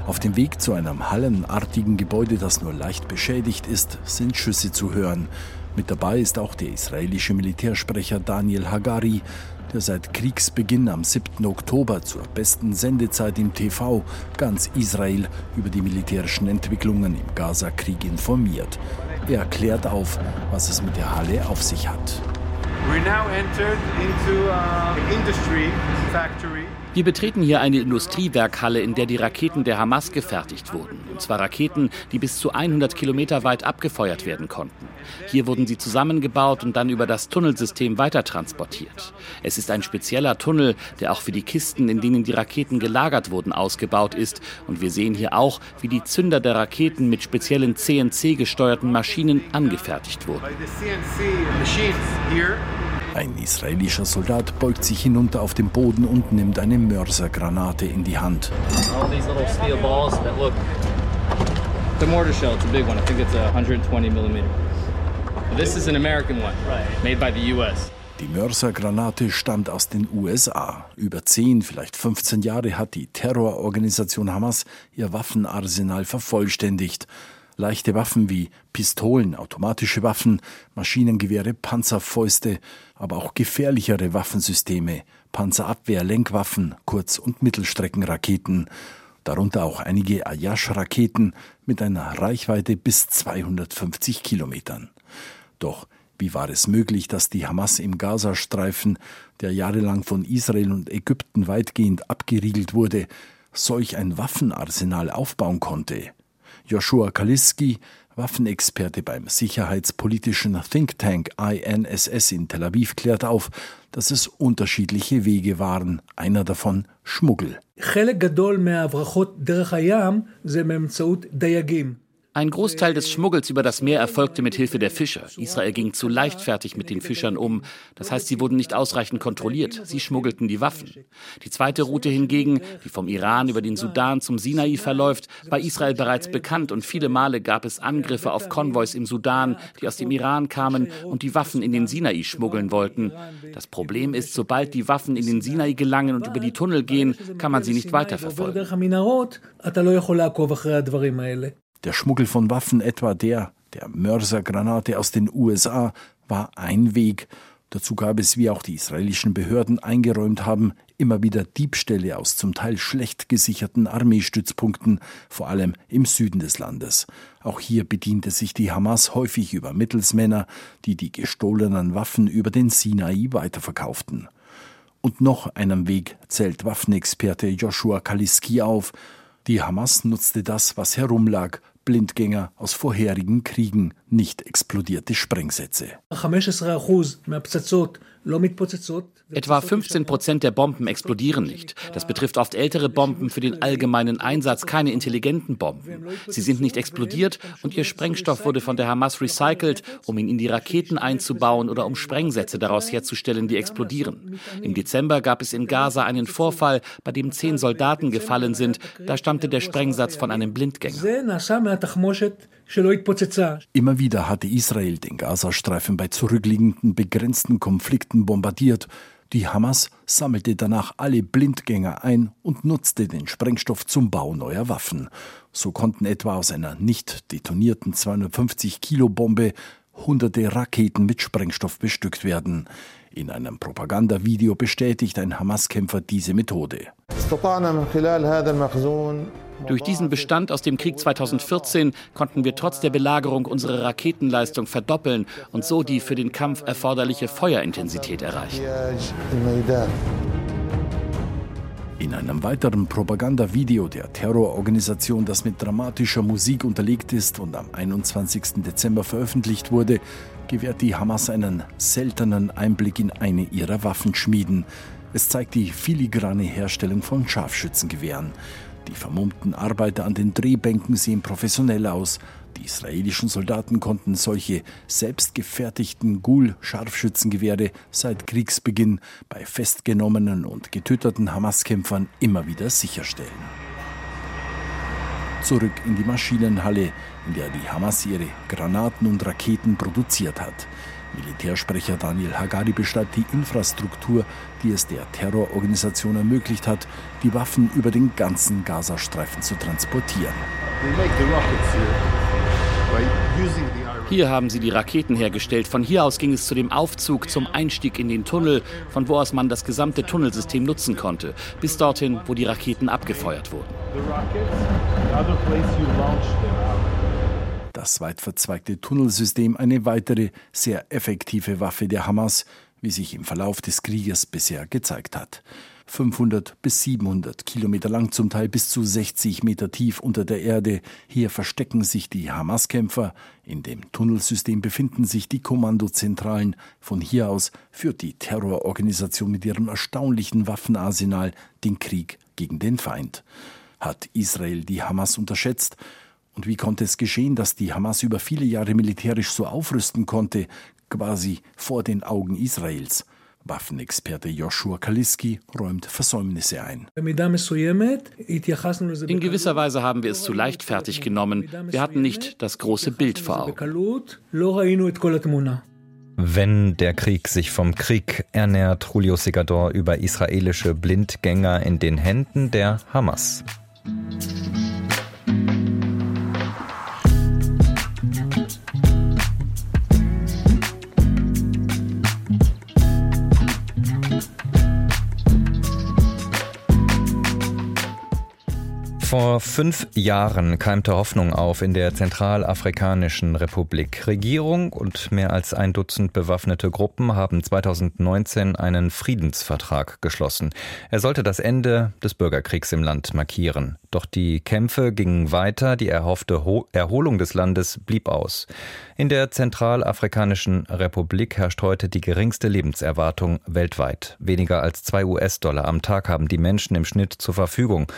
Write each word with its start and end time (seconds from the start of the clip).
Auf 0.05 0.19
dem 0.19 0.35
Weg 0.35 0.59
zu 0.59 0.73
einem 0.73 1.09
hallenartigen 1.09 1.95
Gebäude, 1.95 2.37
das 2.37 2.61
nur 2.61 2.73
leicht 2.73 3.07
beschädigt 3.07 3.65
ist, 3.65 3.97
sind 4.03 4.35
Schüsse 4.35 4.73
zu 4.73 4.93
hören. 4.93 5.29
Mit 5.77 5.89
dabei 5.89 6.19
ist 6.19 6.37
auch 6.37 6.53
der 6.53 6.67
israelische 6.67 7.33
Militärsprecher 7.33 8.19
Daniel 8.19 8.69
Hagari, 8.69 9.21
der 9.71 9.79
seit 9.79 10.13
Kriegsbeginn 10.13 10.89
am 10.89 11.05
7. 11.05 11.45
Oktober 11.45 12.01
zur 12.01 12.23
besten 12.33 12.73
Sendezeit 12.73 13.39
im 13.39 13.53
TV 13.53 14.03
ganz 14.35 14.69
Israel 14.75 15.29
über 15.55 15.69
die 15.69 15.81
militärischen 15.81 16.49
Entwicklungen 16.49 17.15
im 17.15 17.35
Gaza-Krieg 17.35 18.03
informiert. 18.03 18.79
Er 19.29 19.45
klärt 19.45 19.87
auf, 19.87 20.19
was 20.51 20.69
es 20.69 20.81
mit 20.81 20.97
der 20.97 21.15
Halle 21.15 21.47
auf 21.47 21.63
sich 21.63 21.87
hat. 21.87 22.21
We 22.91 22.99
now 23.01 23.27
entered 23.27 23.79
into 23.99 24.51
an 24.51 24.99
uh, 24.99 25.09
industry 25.11 25.69
factory. 26.11 26.64
Wir 26.95 27.03
betreten 27.03 27.41
hier 27.41 27.59
eine 27.59 27.79
Industriewerkhalle, 27.79 28.79
in 28.79 28.95
der 28.95 29.05
die 29.05 29.17
Raketen 29.17 29.65
der 29.65 29.77
Hamas 29.77 30.13
gefertigt 30.13 30.73
wurden. 30.73 30.97
Und 31.11 31.19
zwar 31.19 31.41
Raketen, 31.41 31.89
die 32.13 32.19
bis 32.19 32.37
zu 32.39 32.53
100 32.53 32.95
Kilometer 32.95 33.43
weit 33.43 33.65
abgefeuert 33.65 34.25
werden 34.25 34.47
konnten. 34.47 34.87
Hier 35.27 35.45
wurden 35.45 35.67
sie 35.67 35.77
zusammengebaut 35.77 36.63
und 36.63 36.77
dann 36.77 36.87
über 36.87 37.05
das 37.05 37.27
Tunnelsystem 37.27 37.97
weitertransportiert. 37.97 39.11
Es 39.43 39.57
ist 39.57 39.71
ein 39.71 39.83
spezieller 39.83 40.37
Tunnel, 40.37 40.77
der 41.01 41.11
auch 41.11 41.19
für 41.19 41.33
die 41.33 41.41
Kisten, 41.41 41.89
in 41.89 41.99
denen 41.99 42.23
die 42.23 42.31
Raketen 42.31 42.79
gelagert 42.79 43.29
wurden, 43.29 43.51
ausgebaut 43.51 44.15
ist. 44.15 44.39
Und 44.65 44.79
wir 44.79 44.89
sehen 44.89 45.15
hier 45.15 45.33
auch, 45.33 45.59
wie 45.81 45.89
die 45.89 46.05
Zünder 46.05 46.39
der 46.39 46.55
Raketen 46.55 47.09
mit 47.09 47.21
speziellen 47.21 47.75
CNC-gesteuerten 47.75 48.89
Maschinen 48.89 49.41
angefertigt 49.51 50.29
wurden. 50.29 50.45
Ein 53.15 53.37
israelischer 53.41 54.03
Soldat 54.03 54.59
beugt 54.59 54.83
sich 54.83 55.01
hinunter 55.01 55.41
auf 55.41 55.53
den 55.53 55.69
Boden 55.69 56.03
und 56.03 56.33
nimmt 56.33 56.59
eine 56.59 56.77
Mörsergranate 56.77 57.85
in 57.85 58.03
die 58.03 58.17
Hand. 58.17 58.51
The 61.97 62.05
mortar 62.07 62.33
shell, 62.33 62.53
it's 62.53 62.65
a 62.65 62.67
big 62.73 62.85
one. 62.85 62.97
I 62.99 63.05
think 63.05 63.21
it's 63.21 63.33
a 63.33 63.45
120 63.53 64.09
millimeter. 64.09 64.45
This 65.55 65.77
is 65.77 65.87
an 65.87 65.95
American 65.95 66.41
one, 66.43 66.53
made 67.05 67.15
by 67.15 67.31
the 67.31 67.53
US. 67.53 67.89
Die 68.19 68.27
Mörsergranate 68.27 69.31
stammt 69.31 69.69
aus 69.69 69.87
den 69.87 70.09
USA. 70.13 70.85
Über 70.97 71.23
10, 71.23 71.61
vielleicht 71.61 71.95
15 71.95 72.41
Jahre 72.41 72.77
hat 72.77 72.95
die 72.95 73.07
Terrororganisation 73.07 74.29
Hamas 74.29 74.65
ihr 74.93 75.13
Waffenarsenal 75.13 76.03
vervollständigt. 76.03 77.07
Leichte 77.57 77.93
Waffen 77.93 78.29
wie 78.29 78.49
Pistolen, 78.73 79.35
automatische 79.35 80.03
Waffen, 80.03 80.41
Maschinengewehre, 80.75 81.53
Panzerfäuste, 81.53 82.59
aber 82.95 83.17
auch 83.17 83.33
gefährlichere 83.33 84.13
Waffensysteme, 84.13 85.03
Panzerabwehr, 85.31 86.03
Lenkwaffen, 86.03 86.75
Kurz- 86.85 87.17
und 87.17 87.43
Mittelstreckenraketen, 87.43 88.69
darunter 89.23 89.63
auch 89.63 89.79
einige 89.79 90.27
Ayash-Raketen 90.27 91.33
mit 91.65 91.81
einer 91.81 92.19
Reichweite 92.19 92.77
bis 92.77 93.07
250 93.07 94.23
Kilometern. 94.23 94.89
Doch 95.59 95.87
wie 96.17 96.33
war 96.33 96.49
es 96.49 96.67
möglich, 96.67 97.07
dass 97.07 97.29
die 97.29 97.45
Hamas 97.45 97.79
im 97.79 97.97
Gazastreifen, 97.97 98.97
der 99.41 99.53
jahrelang 99.53 100.03
von 100.03 100.23
Israel 100.23 100.71
und 100.71 100.89
Ägypten 100.89 101.47
weitgehend 101.47 102.09
abgeriegelt 102.09 102.73
wurde, 102.73 103.07
solch 103.51 103.97
ein 103.97 104.17
Waffenarsenal 104.17 105.09
aufbauen 105.09 105.59
konnte? 105.59 106.11
Joshua 106.67 107.11
Kaliski, 107.11 107.79
Waffenexperte 108.15 109.03
beim 109.03 109.27
sicherheitspolitischen 109.27 110.57
Think 110.69 110.97
Tank 110.97 111.29
INSS 111.37 112.31
in 112.31 112.47
Tel 112.47 112.63
Aviv, 112.63 112.95
klärt 112.95 113.25
auf, 113.25 113.49
dass 113.91 114.11
es 114.11 114.27
unterschiedliche 114.27 115.25
Wege 115.25 115.59
waren, 115.59 116.01
einer 116.15 116.43
davon 116.43 116.87
Schmuggel. 117.03 117.59
Ein 122.37 122.49
Großteil 122.49 122.93
des 122.93 123.09
Schmuggels 123.09 123.49
über 123.49 123.63
das 123.63 123.81
Meer 123.81 124.01
erfolgte 124.01 124.41
mit 124.41 124.55
Hilfe 124.55 124.77
der 124.77 124.91
Fischer. 124.91 125.21
Israel 125.37 125.71
ging 125.71 125.93
zu 125.93 126.09
leichtfertig 126.09 126.75
mit 126.75 126.89
den 126.89 126.99
Fischern 126.99 127.37
um. 127.37 127.61
Das 127.95 128.11
heißt, 128.11 128.27
sie 128.27 128.41
wurden 128.41 128.57
nicht 128.57 128.73
ausreichend 128.73 129.21
kontrolliert. 129.21 129.79
Sie 129.85 130.01
schmuggelten 130.01 130.49
die 130.49 130.59
Waffen. 130.59 131.05
Die 131.45 131.49
zweite 131.49 131.83
Route 131.83 132.09
hingegen, 132.09 132.59
die 132.83 132.89
vom 132.89 133.07
Iran 133.07 133.47
über 133.47 133.61
den 133.61 133.77
Sudan 133.77 134.19
zum 134.19 134.37
Sinai 134.37 134.75
verläuft, 134.75 135.29
war 135.49 135.59
Israel 135.59 135.93
bereits 135.93 136.29
bekannt 136.29 136.73
und 136.73 136.83
viele 136.83 137.07
Male 137.07 137.39
gab 137.39 137.63
es 137.63 137.79
Angriffe 137.79 138.33
auf 138.33 138.49
Konvois 138.49 138.95
im 138.95 139.05
Sudan, 139.05 139.55
die 139.79 139.87
aus 139.87 139.95
dem 139.95 140.11
Iran 140.11 140.49
kamen 140.49 140.91
und 141.05 141.23
die 141.23 141.35
Waffen 141.35 141.61
in 141.61 141.71
den 141.71 141.87
Sinai 141.87 142.21
schmuggeln 142.23 142.69
wollten. 142.69 143.13
Das 143.53 143.65
Problem 143.65 144.13
ist, 144.13 144.33
sobald 144.33 144.73
die 144.73 144.89
Waffen 144.89 145.15
in 145.15 145.25
den 145.25 145.39
Sinai 145.39 145.71
gelangen 145.71 146.17
und 146.17 146.27
über 146.27 146.41
die 146.41 146.51
Tunnel 146.51 146.83
gehen, 146.83 147.15
kann 147.37 147.53
man 147.53 147.63
sie 147.63 147.73
nicht 147.73 147.93
weiterverfolgen. 147.93 148.55
Der 151.85 151.93
Schmuggel 151.93 152.25
von 152.25 152.49
Waffen, 152.49 152.81
etwa 152.81 153.13
der 153.13 153.53
der 153.75 153.89
Mörsergranate 153.89 154.97
aus 154.97 155.11
den 155.11 155.29
USA, 155.31 155.93
war 156.27 156.49
ein 156.55 156.95
Weg. 156.95 157.27
Dazu 157.69 157.95
gab 157.95 158.19
es, 158.19 158.37
wie 158.37 158.49
auch 158.49 158.63
die 158.63 158.75
israelischen 158.75 159.33
Behörden 159.33 159.79
eingeräumt 159.79 160.45
haben, 160.45 160.73
immer 160.97 161.21
wieder 161.21 161.43
Diebstähle 161.43 162.17
aus 162.17 162.37
zum 162.37 162.53
Teil 162.53 162.77
schlecht 162.77 163.27
gesicherten 163.27 163.85
Armeestützpunkten, 163.85 164.99
vor 165.29 165.49
allem 165.49 165.73
im 165.89 166.05
Süden 166.05 166.39
des 166.39 166.57
Landes. 166.57 167.05
Auch 167.43 167.59
hier 167.59 167.83
bediente 167.83 168.31
sich 168.31 168.53
die 168.53 168.71
Hamas 168.71 169.13
häufig 169.13 169.53
über 169.53 169.73
Mittelsmänner, 169.73 170.47
die 170.85 170.95
die 170.95 171.11
gestohlenen 171.11 171.93
Waffen 171.95 172.27
über 172.27 172.49
den 172.49 172.69
Sinai 172.69 173.27
weiterverkauften. 173.31 174.29
Und 175.01 175.21
noch 175.21 175.53
einem 175.55 175.87
Weg 175.87 176.17
zählt 176.29 176.65
Waffenexperte 176.65 177.47
Joshua 177.47 177.99
Kaliski 177.99 178.61
auf. 178.61 178.93
Die 179.47 179.61
Hamas 179.61 180.05
nutzte 180.05 180.41
das, 180.43 180.77
was 180.77 180.97
herumlag, 180.97 181.59
Blindgänger 181.85 182.51
aus 182.55 182.73
vorherigen 182.73 183.43
Kriegen, 183.43 183.93
nicht 184.09 184.41
explodierte 184.41 185.13
Sprengsätze. 185.13 185.87
Etwa 189.31 189.61
15 189.61 190.05
Prozent 190.05 190.43
der 190.43 190.51
Bomben 190.51 190.87
explodieren 190.87 191.43
nicht. 191.43 191.75
Das 191.93 192.07
betrifft 192.07 192.37
oft 192.37 192.55
ältere 192.55 192.89
Bomben 192.89 193.29
für 193.29 193.39
den 193.39 193.61
allgemeinen 193.61 194.19
Einsatz, 194.19 194.65
keine 194.65 194.91
intelligenten 194.91 195.57
Bomben. 195.57 196.07
Sie 196.27 196.41
sind 196.41 196.59
nicht 196.59 196.75
explodiert 196.75 197.39
und 197.61 197.77
ihr 197.77 197.83
Sprengstoff 197.83 198.45
wurde 198.45 198.61
von 198.61 198.77
der 198.77 198.87
Hamas 198.87 199.21
recycelt, 199.21 199.83
um 200.05 200.17
ihn 200.17 200.27
in 200.27 200.37
die 200.37 200.47
Raketen 200.47 200.97
einzubauen 200.97 201.69
oder 201.69 201.85
um 201.85 201.95
Sprengsätze 201.95 202.57
daraus 202.59 202.91
herzustellen, 202.91 203.47
die 203.47 203.57
explodieren. 203.57 204.39
Im 204.61 204.73
Dezember 204.73 205.21
gab 205.21 205.41
es 205.41 205.53
in 205.53 205.67
Gaza 205.67 206.03
einen 206.03 206.25
Vorfall, 206.25 206.81
bei 207.03 207.11
dem 207.11 207.31
zehn 207.31 207.57
Soldaten 207.57 208.11
gefallen 208.11 208.55
sind. 208.55 208.79
Da 209.05 209.17
stammte 209.17 209.49
der 209.49 209.59
Sprengsatz 209.61 210.15
von 210.15 210.31
einem 210.31 210.53
Blindgänger. 210.53 211.01
Immer 213.73 213.99
wieder 213.99 214.27
hatte 214.27 214.47
Israel 214.47 214.97
den 214.97 215.17
Gazastreifen 215.17 215.97
bei 215.97 216.07
zurückliegenden 216.07 216.95
begrenzten 216.95 217.59
Konflikten 217.59 218.25
bombardiert. 218.25 218.87
Die 219.33 219.47
Hamas 219.47 219.89
sammelte 220.05 220.55
danach 220.55 220.93
alle 220.97 221.23
Blindgänger 221.23 222.03
ein 222.03 222.31
und 222.41 222.63
nutzte 222.63 223.07
den 223.07 223.27
Sprengstoff 223.27 223.85
zum 223.85 224.11
Bau 224.11 224.35
neuer 224.35 224.69
Waffen. 224.69 225.09
So 225.51 225.71
konnten 225.71 226.05
etwa 226.05 226.35
aus 226.35 226.51
einer 226.51 226.75
nicht 226.75 227.31
detonierten 227.31 227.93
250 227.93 228.81
Kilo 228.81 229.09
Bombe 229.09 229.53
hunderte 229.95 230.55
Raketen 230.55 231.05
mit 231.05 231.21
Sprengstoff 231.21 231.79
bestückt 231.79 232.23
werden. 232.23 232.67
In 233.15 233.29
einem 233.29 233.59
Propagandavideo 233.59 234.55
bestätigt 234.55 235.17
ein 235.19 235.39
Hamas-Kämpfer 235.39 236.01
diese 236.01 236.33
Methode. 236.33 236.87
Durch 239.67 239.81
diesen 239.83 240.09
Bestand 240.09 240.51
aus 240.51 240.61
dem 240.61 240.75
Krieg 240.75 240.99
2014 240.99 241.93
konnten 242.13 242.43
wir 242.43 242.55
trotz 242.55 242.81
der 242.81 242.89
Belagerung 242.89 243.45
unsere 243.45 243.83
Raketenleistung 243.83 244.67
verdoppeln 244.67 245.27
und 245.53 245.63
so 245.63 245.81
die 245.81 246.01
für 246.01 246.15
den 246.15 246.33
Kampf 246.33 246.63
erforderliche 246.67 247.29
Feuerintensität 247.29 248.21
erreichen. 248.21 248.65
In 251.97 252.13
einem 252.13 252.43
weiteren 252.43 252.85
Propagandavideo 252.87 253.87
der 253.87 254.11
Terrororganisation, 254.11 255.23
das 255.23 255.45
mit 255.45 255.61
dramatischer 255.61 256.21
Musik 256.21 256.65
unterlegt 256.65 257.13
ist 257.13 257.39
und 257.39 257.55
am 257.55 257.67
21. 257.71 258.63
Dezember 258.65 259.05
veröffentlicht 259.05 259.71
wurde, 259.71 260.01
gewährt 260.47 260.81
die 260.81 260.95
Hamas 260.95 261.29
einen 261.29 261.63
seltenen 261.77 262.51
Einblick 262.51 262.99
in 262.99 263.11
eine 263.11 263.43
ihrer 263.43 263.83
Waffenschmieden. 263.83 264.65
Es 265.13 265.29
zeigt 265.29 265.55
die 265.55 265.69
filigrane 265.69 266.43
Herstellung 266.43 267.01
von 267.01 267.27
Scharfschützengewehren. 267.27 268.31
Die 268.87 268.95
vermummten 268.95 269.53
Arbeiter 269.53 270.05
an 270.05 270.13
den 270.13 270.33
Drehbänken 270.33 270.95
sehen 270.95 271.21
professionell 271.21 271.87
aus. 271.87 272.19
Die 272.57 272.65
israelischen 272.65 273.27
Soldaten 273.27 273.79
konnten 273.79 274.15
solche 274.15 274.63
selbstgefertigten 274.87 276.21
Gul-Scharfschützengewehre 276.21 277.71
seit 277.91 278.27
Kriegsbeginn 278.27 278.99
bei 279.27 279.45
festgenommenen 279.45 280.45
und 280.45 280.71
getöteten 280.71 281.33
Hamas-Kämpfern 281.33 282.07
immer 282.19 282.47
wieder 282.47 282.69
sicherstellen. 282.69 283.29
Zurück 285.41 285.73
in 285.85 285.95
die 285.95 286.03
Maschinenhalle, 286.03 286.91
in 287.27 287.33
der 287.33 287.49
die 287.49 287.69
Hamas 287.69 288.05
ihre 288.05 288.27
Granaten 288.47 289.07
und 289.07 289.25
Raketen 289.25 289.75
produziert 289.75 290.39
hat. 290.41 290.67
Militärsprecher 291.15 291.97
Daniel 291.97 292.33
Hagari 292.33 292.71
beschreibt 292.71 293.15
die 293.15 293.25
Infrastruktur, 293.31 294.25
die 294.63 294.71
es 294.71 294.87
der 294.87 295.09
Terrororganisation 295.11 296.15
ermöglicht 296.15 296.67
hat, 296.67 296.87
die 297.23 297.33
Waffen 297.33 297.69
über 297.75 297.91
den 297.91 298.11
ganzen 298.15 298.65
Gazastreifen 298.65 299.41
zu 299.41 299.55
transportieren. 299.55 300.33
Hier 304.09 304.29
haben 304.29 304.49
sie 304.49 304.59
die 304.59 304.69
Raketen 304.69 305.15
hergestellt. 305.15 305.67
Von 305.67 305.83
hier 305.83 306.03
aus 306.03 306.19
ging 306.19 306.31
es 306.31 306.45
zu 306.45 306.53
dem 306.53 306.71
Aufzug 306.71 307.29
zum 307.29 307.47
Einstieg 307.47 307.97
in 307.97 308.07
den 308.07 308.23
Tunnel, 308.23 308.61
von 308.89 309.07
wo 309.07 309.17
aus 309.17 309.33
man 309.33 309.49
das 309.49 309.65
gesamte 309.65 310.03
Tunnelsystem 310.03 310.63
nutzen 310.63 310.95
konnte, 310.95 311.33
bis 311.59 311.77
dorthin, 311.77 312.19
wo 312.27 312.35
die 312.35 312.45
Raketen 312.45 312.87
abgefeuert 312.87 313.51
wurden. 313.51 313.65
Das 317.75 317.99
weit 317.99 318.21
verzweigte 318.21 318.79
Tunnelsystem 318.79 319.57
eine 319.57 319.83
weitere 319.83 320.29
sehr 320.53 320.85
effektive 320.93 321.59
Waffe 321.59 321.89
der 321.89 322.07
Hamas, 322.07 322.45
wie 322.79 322.89
sich 322.89 323.13
im 323.13 323.25
Verlauf 323.25 323.59
des 323.59 323.81
Krieges 323.81 324.25
bisher 324.25 324.65
gezeigt 324.65 325.17
hat. 325.17 325.43
500 325.85 326.55
bis 326.61 326.83
700 326.83 327.45
Kilometer 327.45 327.89
lang, 327.89 328.13
zum 328.13 328.29
Teil 328.29 328.47
bis 328.47 328.69
zu 328.69 328.81
60 328.81 329.43
Meter 329.43 329.71
tief 329.71 329.99
unter 329.99 330.23
der 330.23 330.41
Erde. 330.41 330.79
Hier 331.09 331.29
verstecken 331.29 331.83
sich 331.83 332.09
die 332.09 332.31
Hamas-Kämpfer. 332.31 333.13
In 333.43 333.61
dem 333.61 333.91
Tunnelsystem 333.91 334.61
befinden 334.61 335.03
sich 335.03 335.27
die 335.27 335.41
Kommandozentralen. 335.41 336.55
Von 336.79 337.01
hier 337.01 337.27
aus 337.27 337.51
führt 337.71 338.01
die 338.01 338.13
Terrororganisation 338.13 339.29
mit 339.29 339.43
ihrem 339.43 339.67
erstaunlichen 339.67 340.47
Waffenarsenal 340.47 341.33
den 341.65 341.77
Krieg 341.79 342.19
gegen 342.37 342.57
den 342.57 342.77
Feind. 342.77 343.25
Hat 343.81 344.09
Israel 344.13 344.63
die 344.63 344.81
Hamas 344.81 345.17
unterschätzt? 345.17 345.75
Und 346.35 346.47
wie 346.47 346.57
konnte 346.57 346.83
es 346.83 346.97
geschehen, 346.97 347.35
dass 347.35 347.55
die 347.55 347.73
Hamas 347.73 348.03
über 348.03 348.19
viele 348.19 348.45
Jahre 348.45 348.75
militärisch 348.75 349.29
so 349.29 349.45
aufrüsten 349.45 350.05
konnte, 350.05 350.47
quasi 350.89 351.39
vor 351.55 351.83
den 351.83 352.03
Augen 352.03 352.35
Israels? 352.35 353.05
Waffenexperte 353.47 354.27
Joshua 354.27 354.79
Kaliski 354.79 355.39
räumt 355.59 355.85
Versäumnisse 355.85 356.63
ein. 356.63 356.87
In 356.95 357.05
gewisser 359.19 359.55
Weise 359.55 359.83
haben 359.83 360.01
wir 360.01 360.11
es 360.11 360.23
zu 360.23 360.33
leichtfertig 360.33 360.99
genommen. 361.01 361.47
Wir 361.69 361.79
hatten 361.79 362.01
nicht 362.01 362.41
das 362.41 362.57
große 362.57 362.91
Bild 362.91 363.19
vor 363.19 363.43
Augen. 363.43 363.53
Wenn 366.17 366.77
der 366.77 366.93
Krieg 366.93 367.27
sich 367.27 367.51
vom 367.51 367.75
Krieg 367.75 368.25
ernährt, 368.31 368.89
Julio 368.93 369.15
Segador 369.15 369.71
über 369.71 369.99
israelische 369.99 370.73
Blindgänger 370.73 371.63
in 371.63 371.77
den 371.77 371.97
Händen 371.97 372.49
der 372.49 372.79
Hamas. 372.91 373.43
Vor 389.05 389.39
fünf 389.39 389.85
Jahren 389.93 390.57
keimte 390.57 390.95
Hoffnung 390.95 391.31
auf 391.31 391.61
in 391.61 391.75
der 391.75 391.93
Zentralafrikanischen 391.93 393.35
Republik. 393.35 394.07
Regierung 394.07 394.73
und 394.73 395.11
mehr 395.11 395.31
als 395.31 395.53
ein 395.53 395.73
Dutzend 395.73 396.11
bewaffnete 396.11 396.71
Gruppen 396.71 397.15
haben 397.15 397.43
2019 397.43 398.55
einen 398.55 398.89
Friedensvertrag 398.89 400.01
geschlossen. 400.01 400.49
Er 400.89 400.99
sollte 400.99 401.21
das 401.21 401.37
Ende 401.37 401.93
des 402.03 402.15
Bürgerkriegs 402.15 402.73
im 402.73 402.81
Land 402.81 403.13
markieren. 403.13 403.77
Doch 403.95 404.05
die 404.05 404.41
Kämpfe 404.41 404.91
gingen 404.91 405.31
weiter, 405.31 405.77
die 405.77 405.87
erhoffte 405.87 406.43
Erholung 406.73 407.17
des 407.17 407.33
Landes 407.33 407.79
blieb 407.85 408.09
aus. 408.09 408.45
In 408.97 409.07
der 409.07 409.31
Zentralafrikanischen 409.31 410.65
Republik 410.65 411.37
herrscht 411.37 411.61
heute 411.61 411.87
die 411.87 412.01
geringste 412.01 412.49
Lebenserwartung 412.49 413.39
weltweit. 413.45 414.17
Weniger 414.19 414.61
als 414.61 414.83
zwei 414.83 415.05
US-Dollar 415.05 415.63
am 415.63 415.81
Tag 415.81 416.09
haben 416.09 416.27
die 416.27 416.37
Menschen 416.37 416.75
im 416.75 416.83
Schnitt 416.83 417.13
zur 417.13 417.35
Verfügung 417.35 417.89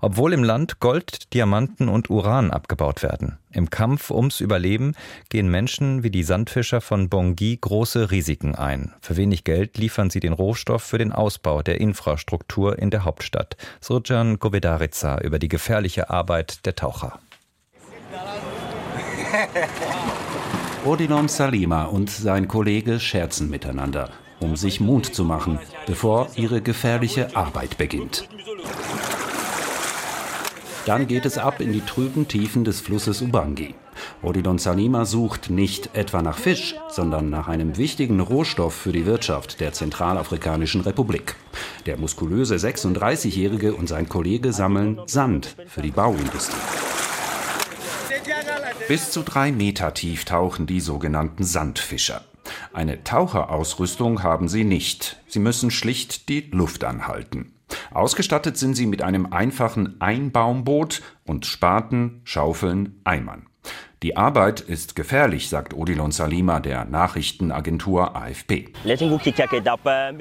obwohl 0.00 0.32
im 0.32 0.44
Land 0.44 0.80
Gold, 0.80 1.32
Diamanten 1.34 1.88
und 1.88 2.10
Uran 2.10 2.50
abgebaut 2.50 3.02
werden. 3.02 3.38
Im 3.56 3.70
Kampf 3.70 4.10
ums 4.10 4.40
Überleben 4.40 4.94
gehen 5.30 5.50
Menschen 5.50 6.02
wie 6.02 6.10
die 6.10 6.24
Sandfischer 6.24 6.82
von 6.82 7.08
Bongui 7.08 7.56
große 7.58 8.10
Risiken 8.10 8.54
ein. 8.54 8.92
Für 9.00 9.16
wenig 9.16 9.44
Geld 9.44 9.78
liefern 9.78 10.10
sie 10.10 10.20
den 10.20 10.34
Rohstoff 10.34 10.82
für 10.82 10.98
den 10.98 11.10
Ausbau 11.10 11.62
der 11.62 11.80
Infrastruktur 11.80 12.78
in 12.78 12.90
der 12.90 13.06
Hauptstadt. 13.06 13.56
Surjan 13.80 14.38
Govedarica 14.38 15.22
über 15.22 15.38
die 15.38 15.48
gefährliche 15.48 16.10
Arbeit 16.10 16.66
der 16.66 16.74
Taucher. 16.74 17.18
Odilon 20.84 21.28
Salima 21.28 21.84
und 21.84 22.10
sein 22.10 22.48
Kollege 22.48 23.00
scherzen 23.00 23.48
miteinander, 23.48 24.10
um 24.38 24.56
sich 24.56 24.80
Mut 24.80 25.06
zu 25.06 25.24
machen, 25.24 25.58
bevor 25.86 26.28
ihre 26.36 26.60
gefährliche 26.60 27.34
Arbeit 27.34 27.78
beginnt. 27.78 28.28
Dann 30.86 31.08
geht 31.08 31.26
es 31.26 31.36
ab 31.36 31.60
in 31.60 31.72
die 31.72 31.80
trüben 31.80 32.28
Tiefen 32.28 32.62
des 32.62 32.80
Flusses 32.80 33.20
Ubangi. 33.20 33.74
Odilon 34.22 34.58
Salima 34.58 35.04
sucht 35.04 35.50
nicht 35.50 35.90
etwa 35.96 36.22
nach 36.22 36.38
Fisch, 36.38 36.76
sondern 36.88 37.28
nach 37.28 37.48
einem 37.48 37.76
wichtigen 37.76 38.20
Rohstoff 38.20 38.72
für 38.72 38.92
die 38.92 39.04
Wirtschaft 39.04 39.58
der 39.58 39.72
Zentralafrikanischen 39.72 40.82
Republik. 40.82 41.34
Der 41.86 41.96
muskulöse 41.96 42.54
36-Jährige 42.54 43.74
und 43.74 43.88
sein 43.88 44.08
Kollege 44.08 44.52
sammeln 44.52 45.00
Sand 45.06 45.56
für 45.66 45.82
die 45.82 45.90
Bauindustrie. 45.90 46.54
Bis 48.86 49.10
zu 49.10 49.24
drei 49.24 49.50
Meter 49.50 49.92
tief 49.92 50.24
tauchen 50.24 50.66
die 50.66 50.80
sogenannten 50.80 51.42
Sandfischer. 51.42 52.22
Eine 52.72 53.02
Taucherausrüstung 53.02 54.22
haben 54.22 54.46
sie 54.46 54.62
nicht. 54.62 55.20
Sie 55.26 55.40
müssen 55.40 55.72
schlicht 55.72 56.28
die 56.28 56.48
Luft 56.52 56.84
anhalten. 56.84 57.55
Ausgestattet 57.92 58.56
sind 58.56 58.74
sie 58.74 58.86
mit 58.86 59.02
einem 59.02 59.26
einfachen 59.32 60.00
Einbaumboot 60.00 61.02
und 61.24 61.46
Spaten, 61.46 62.20
Schaufeln, 62.24 63.00
Eimern. 63.04 63.46
Die 64.02 64.16
Arbeit 64.16 64.60
ist 64.60 64.94
gefährlich, 64.94 65.48
sagt 65.48 65.74
Odilon 65.74 66.12
Salima 66.12 66.60
der 66.60 66.84
Nachrichtenagentur 66.84 68.14
AFP. 68.14 68.68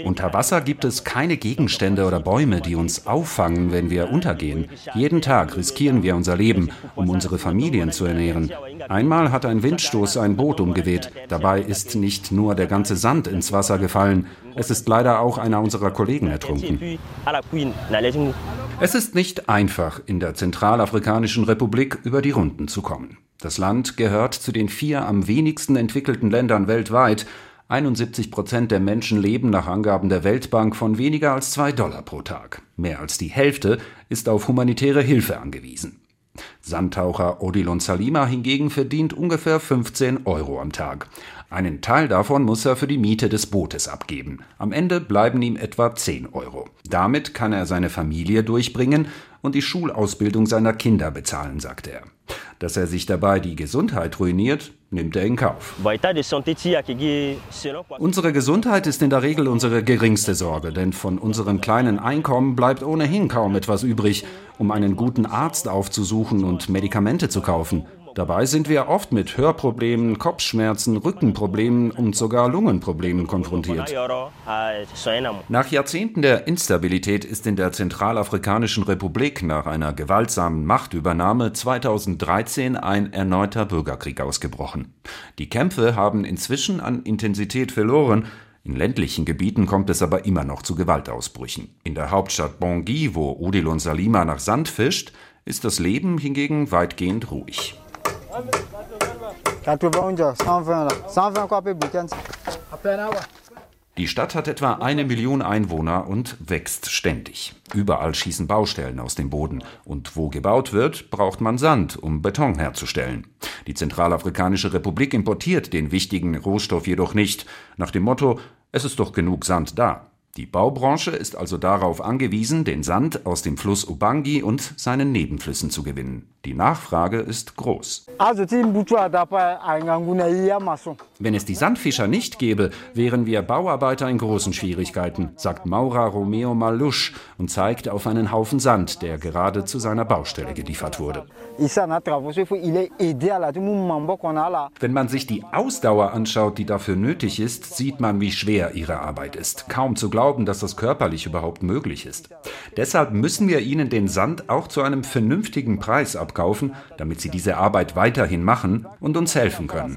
Unter 0.05 0.33
Wasser 0.33 0.61
gibt 0.61 0.85
es 0.85 1.03
keine 1.03 1.35
Gegenstände 1.35 2.05
oder 2.05 2.21
Bäume, 2.21 2.61
die 2.61 2.75
uns 2.75 3.05
auffangen, 3.05 3.73
wenn 3.73 3.89
wir 3.89 4.09
untergehen. 4.09 4.69
Jeden 4.93 5.21
Tag 5.21 5.57
riskieren 5.57 6.03
wir 6.03 6.15
unser 6.15 6.37
Leben, 6.37 6.69
um 6.95 7.09
unsere 7.09 7.37
Familien 7.37 7.91
zu 7.91 8.05
ernähren. 8.05 8.51
Einmal 8.87 9.31
hat 9.31 9.45
ein 9.45 9.61
Windstoß 9.61 10.17
ein 10.17 10.37
Boot 10.37 10.61
umgeweht. 10.61 11.11
Dabei 11.27 11.59
ist 11.59 11.95
nicht 11.95 12.31
nur 12.31 12.55
der 12.55 12.67
ganze 12.67 12.95
Sand 12.95 13.27
ins 13.27 13.51
Wasser 13.51 13.77
gefallen, 13.77 14.27
es 14.55 14.69
ist 14.69 14.87
leider 14.87 15.19
auch 15.19 15.37
einer 15.37 15.61
unserer 15.61 15.91
Kollegen 15.91 16.27
ertrunken. 16.27 16.99
Es 18.79 18.95
ist 18.95 19.15
nicht 19.15 19.49
einfach, 19.49 20.01
in 20.05 20.19
der 20.19 20.33
Zentralafrikanischen 20.33 21.43
Republik 21.43 21.99
über 22.03 22.21
die 22.21 22.31
Runden 22.31 22.67
zu 22.67 22.81
kommen. 22.81 23.17
Das 23.39 23.57
Land 23.57 23.97
gehört 23.97 24.33
zu 24.33 24.51
den 24.51 24.69
vier 24.69 25.05
am 25.05 25.27
wenigsten 25.27 25.75
entwickelten 25.75 26.29
Ländern 26.29 26.67
weltweit. 26.67 27.25
71 27.67 28.31
Prozent 28.31 28.71
der 28.71 28.79
Menschen 28.79 29.21
leben 29.21 29.49
nach 29.49 29.67
Angaben 29.67 30.09
der 30.09 30.23
Weltbank 30.23 30.75
von 30.75 30.97
weniger 30.97 31.33
als 31.33 31.51
zwei 31.51 31.71
Dollar 31.71 32.03
pro 32.03 32.21
Tag. 32.21 32.61
Mehr 32.75 32.99
als 32.99 33.17
die 33.17 33.27
Hälfte 33.27 33.79
ist 34.07 34.29
auf 34.29 34.47
humanitäre 34.47 35.01
Hilfe 35.01 35.39
angewiesen. 35.39 36.01
Sandtaucher 36.67 37.43
Odilon 37.43 37.79
Salima 37.79 38.25
hingegen 38.25 38.71
verdient 38.71 39.13
ungefähr 39.13 39.59
15 39.59 40.25
Euro 40.25 40.59
am 40.59 40.71
Tag. 40.71 41.07
Einen 41.51 41.81
Teil 41.81 42.07
davon 42.07 42.41
muss 42.41 42.65
er 42.65 42.75
für 42.75 42.87
die 42.87 42.97
Miete 42.97 43.29
des 43.29 43.45
Bootes 43.45 43.87
abgeben. 43.87 44.39
Am 44.57 44.71
Ende 44.71 44.99
bleiben 44.99 45.43
ihm 45.43 45.57
etwa 45.57 45.93
10 45.93 46.33
Euro. 46.33 46.67
Damit 46.89 47.35
kann 47.35 47.53
er 47.53 47.67
seine 47.67 47.91
Familie 47.91 48.43
durchbringen 48.43 49.09
und 49.43 49.53
die 49.53 49.61
Schulausbildung 49.61 50.47
seiner 50.47 50.73
Kinder 50.73 51.11
bezahlen, 51.11 51.59
sagt 51.59 51.85
er. 51.85 52.01
Dass 52.57 52.77
er 52.77 52.87
sich 52.87 53.05
dabei 53.05 53.39
die 53.39 53.55
Gesundheit 53.55 54.19
ruiniert, 54.19 54.71
nimmt 54.89 55.15
er 55.15 55.25
in 55.25 55.35
Kauf. 55.35 55.75
Unsere 57.99 58.33
Gesundheit 58.33 58.87
ist 58.87 59.01
in 59.01 59.09
der 59.09 59.21
Regel 59.21 59.47
unsere 59.47 59.83
geringste 59.83 60.35
Sorge, 60.35 60.71
denn 60.71 60.93
von 60.93 61.17
unserem 61.17 61.61
kleinen 61.61 61.99
Einkommen 61.99 62.55
bleibt 62.55 62.81
ohnehin 62.81 63.27
kaum 63.27 63.55
etwas 63.55 63.83
übrig, 63.83 64.25
um 64.57 64.71
einen 64.71 64.95
guten 64.95 65.25
Arzt 65.25 65.67
aufzusuchen 65.67 66.43
und 66.43 66.54
Medikamente 66.69 67.29
zu 67.29 67.41
kaufen. 67.41 67.85
Dabei 68.15 68.45
sind 68.45 68.69
wir 68.69 68.87
oft 68.87 69.11
mit 69.11 69.35
Hörproblemen, 69.35 70.17
Kopfschmerzen, 70.17 70.95
Rückenproblemen 70.95 71.91
und 71.91 72.15
sogar 72.15 72.47
Lungenproblemen 72.47 73.27
konfrontiert. 73.27 73.93
Nach 75.49 75.67
Jahrzehnten 75.69 76.21
der 76.21 76.47
Instabilität 76.47 77.25
ist 77.25 77.45
in 77.45 77.57
der 77.57 77.73
Zentralafrikanischen 77.73 78.83
Republik 78.83 79.43
nach 79.43 79.65
einer 79.65 79.91
gewaltsamen 79.91 80.65
Machtübernahme 80.65 81.51
2013 81.51 82.77
ein 82.77 83.11
erneuter 83.11 83.65
Bürgerkrieg 83.65 84.21
ausgebrochen. 84.21 84.93
Die 85.37 85.49
Kämpfe 85.49 85.97
haben 85.97 86.23
inzwischen 86.23 86.79
an 86.79 87.03
Intensität 87.03 87.73
verloren, 87.73 88.27
in 88.63 88.75
ländlichen 88.75 89.25
Gebieten 89.25 89.67
kommt 89.67 89.91
es 89.91 90.01
aber 90.01 90.25
immer 90.25 90.43
noch 90.43 90.63
zu 90.63 90.73
Gewaltausbrüchen. 90.73 91.75
In 91.83 91.93
der 91.93 92.09
Hauptstadt 92.09 92.59
Bangui, 92.59 93.13
wo 93.13 93.33
Odilon 93.33 93.77
Salima 93.77 94.25
nach 94.25 94.39
Sand 94.39 94.69
fischt, 94.69 95.13
ist 95.47 95.63
das 95.63 95.77
Leben 95.77 96.17
hingegen 96.17 96.71
weitgehend 96.71 97.29
ruhig. 97.29 97.79
80 99.63 99.95
120 99.95 100.47
120 100.47 101.47
quoi 101.47 101.61
Die 103.97 104.07
Stadt 104.07 104.33
hat 104.33 104.47
etwa 104.47 104.73
eine 104.73 105.05
Million 105.05 105.43
Einwohner 105.43 106.07
und 106.07 106.35
wächst 106.39 106.89
ständig. 106.89 107.53
Überall 107.75 108.15
schießen 108.15 108.47
Baustellen 108.47 108.99
aus 108.99 109.13
dem 109.13 109.29
Boden. 109.29 109.63
Und 109.83 110.15
wo 110.15 110.29
gebaut 110.29 110.73
wird, 110.73 111.11
braucht 111.11 111.41
man 111.41 111.59
Sand, 111.59 111.95
um 112.01 112.23
Beton 112.23 112.57
herzustellen. 112.57 113.27
Die 113.67 113.75
Zentralafrikanische 113.75 114.73
Republik 114.73 115.13
importiert 115.13 115.73
den 115.73 115.91
wichtigen 115.91 116.35
Rohstoff 116.35 116.87
jedoch 116.87 117.13
nicht, 117.13 117.45
nach 117.77 117.91
dem 117.91 118.03
Motto, 118.03 118.39
es 118.71 118.83
ist 118.83 118.99
doch 118.99 119.13
genug 119.13 119.45
Sand 119.45 119.77
da. 119.77 120.07
Die 120.37 120.45
Baubranche 120.45 121.11
ist 121.11 121.37
also 121.37 121.57
darauf 121.57 122.03
angewiesen, 122.03 122.65
den 122.65 122.83
Sand 122.83 123.25
aus 123.25 123.41
dem 123.41 123.55
Fluss 123.55 123.85
Ubangi 123.85 124.43
und 124.43 124.73
seinen 124.75 125.13
Nebenflüssen 125.13 125.69
zu 125.69 125.81
gewinnen. 125.81 126.27
Die 126.43 126.53
Nachfrage 126.53 127.19
ist 127.19 127.55
groß. 127.55 128.05
Wenn 131.19 131.35
es 131.35 131.45
die 131.45 131.55
Sandfischer 131.55 132.07
nicht 132.07 132.37
gäbe, 132.37 132.69
wären 132.93 133.25
wir 133.25 133.41
Bauarbeiter 133.41 134.09
in 134.09 134.17
großen 134.17 134.51
Schwierigkeiten, 134.51 135.31
sagt 135.37 135.65
Maura 135.65 136.05
Romeo 136.05 136.53
Malusch 136.53 137.13
und 137.37 137.49
zeigt 137.49 137.87
auf 137.87 138.05
einen 138.05 138.31
Haufen 138.31 138.59
Sand, 138.59 139.01
der 139.01 139.17
gerade 139.17 139.63
zu 139.63 139.79
seiner 139.79 140.03
Baustelle 140.03 140.53
geliefert 140.53 140.99
wurde. 140.99 141.25
Wenn 144.79 144.93
man 144.93 145.07
sich 145.07 145.27
die 145.27 145.43
Ausdauer 145.53 146.11
anschaut, 146.11 146.57
die 146.57 146.65
dafür 146.65 146.97
nötig 146.97 147.39
ist, 147.39 147.75
sieht 147.77 148.01
man, 148.01 148.19
wie 148.19 148.31
schwer 148.33 148.75
ihre 148.75 148.99
Arbeit 148.99 149.37
ist. 149.37 149.69
Kaum 149.69 149.95
zu 149.95 150.09
glauben, 150.09 150.24
dass 150.25 150.59
das 150.59 150.75
körperlich 150.75 151.25
überhaupt 151.25 151.61
möglich 151.63 152.05
ist. 152.05 152.29
Deshalb 152.75 153.11
müssen 153.11 153.47
wir 153.47 153.59
ihnen 153.59 153.89
den 153.89 154.07
Sand 154.07 154.49
auch 154.49 154.67
zu 154.67 154.81
einem 154.81 155.03
vernünftigen 155.03 155.79
Preis 155.79 156.15
abkaufen, 156.15 156.75
damit 156.97 157.21
sie 157.21 157.29
diese 157.29 157.57
Arbeit 157.57 157.95
weiterhin 157.95 158.43
machen 158.43 158.87
und 158.99 159.17
uns 159.17 159.35
helfen 159.35 159.67
können. 159.67 159.95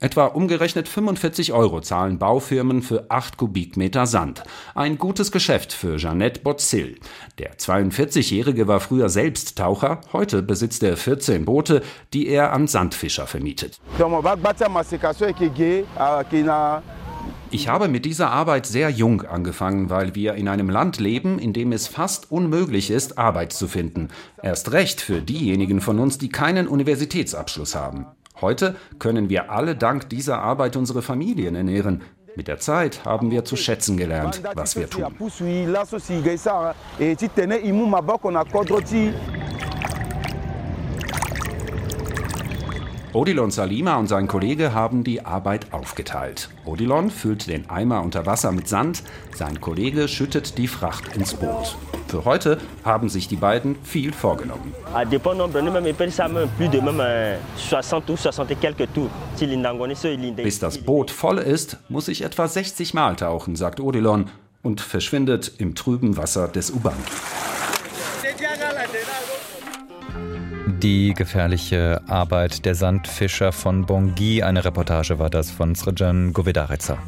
Etwa 0.00 0.26
umgerechnet 0.26 0.88
45 0.88 1.52
Euro 1.52 1.80
zahlen 1.80 2.18
Baufirmen 2.18 2.82
für 2.82 3.06
8 3.10 3.36
Kubikmeter 3.36 4.06
Sand. 4.06 4.44
Ein 4.74 4.98
gutes 4.98 5.32
Geschäft 5.32 5.72
für 5.72 5.96
Jeannette 5.96 6.40
Botzil. 6.40 6.98
Der 7.38 7.56
42-Jährige 7.56 8.68
war 8.68 8.80
früher 8.80 9.08
selbst 9.08 9.58
Taucher, 9.58 10.00
heute 10.12 10.42
besitzt 10.42 10.82
er 10.82 10.96
14 10.96 11.44
Boote, 11.44 11.82
die 12.12 12.28
er 12.28 12.52
an 12.52 12.66
Sandfischer 12.66 13.26
vermietet. 13.26 13.80
Ich 17.50 17.68
habe 17.68 17.88
mit 17.88 18.04
dieser 18.04 18.30
Arbeit 18.30 18.66
sehr 18.66 18.90
jung 18.90 19.22
angefangen, 19.22 19.88
weil 19.88 20.14
wir 20.14 20.34
in 20.34 20.48
einem 20.48 20.68
Land 20.68 20.98
leben, 20.98 21.38
in 21.38 21.52
dem 21.52 21.72
es 21.72 21.86
fast 21.86 22.30
unmöglich 22.30 22.90
ist, 22.90 23.18
Arbeit 23.18 23.52
zu 23.52 23.68
finden. 23.68 24.08
Erst 24.42 24.72
recht 24.72 25.00
für 25.00 25.20
diejenigen 25.20 25.80
von 25.80 25.98
uns, 26.00 26.18
die 26.18 26.28
keinen 26.28 26.66
Universitätsabschluss 26.66 27.74
haben. 27.74 28.06
Heute 28.40 28.74
können 28.98 29.28
wir 29.28 29.50
alle 29.50 29.76
dank 29.76 30.08
dieser 30.10 30.40
Arbeit 30.40 30.76
unsere 30.76 31.02
Familien 31.02 31.54
ernähren. 31.54 32.02
Mit 32.34 32.48
der 32.48 32.58
Zeit 32.58 33.04
haben 33.04 33.30
wir 33.30 33.44
zu 33.44 33.56
schätzen 33.56 33.96
gelernt, 33.96 34.42
was 34.54 34.76
wir 34.76 34.90
tun. 34.90 35.06
Odilon 43.16 43.50
Salima 43.50 43.96
und 43.96 44.08
sein 44.08 44.28
Kollege 44.28 44.74
haben 44.74 45.02
die 45.02 45.24
Arbeit 45.24 45.72
aufgeteilt. 45.72 46.50
Odilon 46.66 47.10
füllt 47.10 47.48
den 47.48 47.70
Eimer 47.70 48.02
unter 48.02 48.26
Wasser 48.26 48.52
mit 48.52 48.68
Sand, 48.68 49.02
sein 49.34 49.58
Kollege 49.58 50.06
schüttet 50.06 50.58
die 50.58 50.68
Fracht 50.68 51.16
ins 51.16 51.32
Boot. 51.32 51.78
Für 52.08 52.26
heute 52.26 52.58
haben 52.84 53.08
sich 53.08 53.26
die 53.26 53.36
beiden 53.36 53.76
viel 53.82 54.12
vorgenommen. 54.12 54.74
Bis 60.44 60.58
das 60.58 60.76
Boot 60.76 61.10
voll 61.10 61.38
ist, 61.38 61.78
muss 61.88 62.08
ich 62.08 62.20
etwa 62.20 62.46
60 62.46 62.92
Mal 62.92 63.16
tauchen, 63.16 63.56
sagt 63.56 63.80
Odilon 63.80 64.26
und 64.62 64.82
verschwindet 64.82 65.52
im 65.56 65.74
trüben 65.74 66.18
Wasser 66.18 66.48
des 66.48 66.70
Ubangi. 66.70 67.00
Die 70.82 71.14
gefährliche 71.14 72.02
Arbeit 72.06 72.66
der 72.66 72.74
Sandfischer 72.74 73.52
von 73.52 73.86
Bongi. 73.86 74.42
Eine 74.42 74.64
Reportage 74.64 75.18
war 75.18 75.30
das 75.30 75.50
von 75.50 75.74
Srejan 75.74 76.34
Govedarica. 76.34 76.98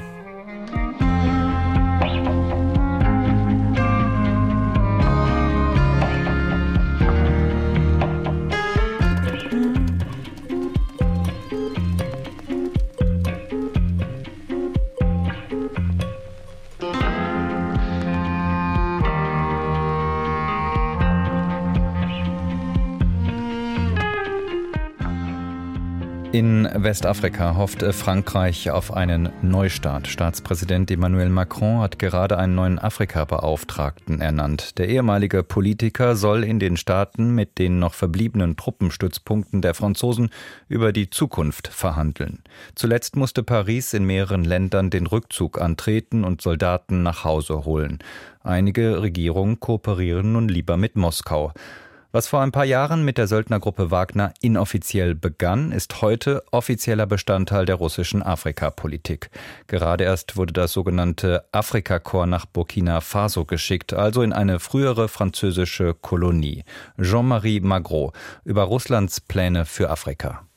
In 26.38 26.68
Westafrika 26.72 27.56
hofft 27.56 27.82
Frankreich 27.82 28.70
auf 28.70 28.94
einen 28.94 29.30
Neustart. 29.42 30.06
Staatspräsident 30.06 30.88
Emmanuel 30.88 31.30
Macron 31.30 31.80
hat 31.80 31.98
gerade 31.98 32.38
einen 32.38 32.54
neuen 32.54 32.78
Afrika-Beauftragten 32.78 34.20
ernannt. 34.20 34.78
Der 34.78 34.88
ehemalige 34.88 35.42
Politiker 35.42 36.14
soll 36.14 36.44
in 36.44 36.60
den 36.60 36.76
Staaten 36.76 37.34
mit 37.34 37.58
den 37.58 37.80
noch 37.80 37.94
verbliebenen 37.94 38.56
Truppenstützpunkten 38.56 39.62
der 39.62 39.74
Franzosen 39.74 40.30
über 40.68 40.92
die 40.92 41.10
Zukunft 41.10 41.66
verhandeln. 41.66 42.44
Zuletzt 42.76 43.16
musste 43.16 43.42
Paris 43.42 43.92
in 43.92 44.04
mehreren 44.04 44.44
Ländern 44.44 44.90
den 44.90 45.08
Rückzug 45.08 45.60
antreten 45.60 46.22
und 46.22 46.40
Soldaten 46.40 47.02
nach 47.02 47.24
Hause 47.24 47.64
holen. 47.64 47.98
Einige 48.44 49.02
Regierungen 49.02 49.58
kooperieren 49.58 50.34
nun 50.34 50.48
lieber 50.48 50.76
mit 50.76 50.94
Moskau. 50.94 51.52
Was 52.10 52.26
vor 52.26 52.40
ein 52.40 52.52
paar 52.52 52.64
Jahren 52.64 53.04
mit 53.04 53.18
der 53.18 53.26
Söldnergruppe 53.26 53.90
Wagner 53.90 54.32
inoffiziell 54.40 55.14
begann, 55.14 55.72
ist 55.72 56.00
heute 56.00 56.42
offizieller 56.52 57.04
Bestandteil 57.04 57.66
der 57.66 57.74
russischen 57.74 58.22
Afrikapolitik. 58.22 59.28
Gerade 59.66 60.04
erst 60.04 60.38
wurde 60.38 60.54
das 60.54 60.72
sogenannte 60.72 61.44
Afrikakorps 61.52 62.30
nach 62.30 62.46
Burkina 62.46 63.02
Faso 63.02 63.44
geschickt, 63.44 63.92
also 63.92 64.22
in 64.22 64.32
eine 64.32 64.58
frühere 64.58 65.08
französische 65.08 65.92
Kolonie. 65.92 66.64
Jean-Marie 66.98 67.60
Magro 67.60 68.14
über 68.42 68.62
Russlands 68.62 69.20
Pläne 69.20 69.66
für 69.66 69.90
Afrika. 69.90 70.47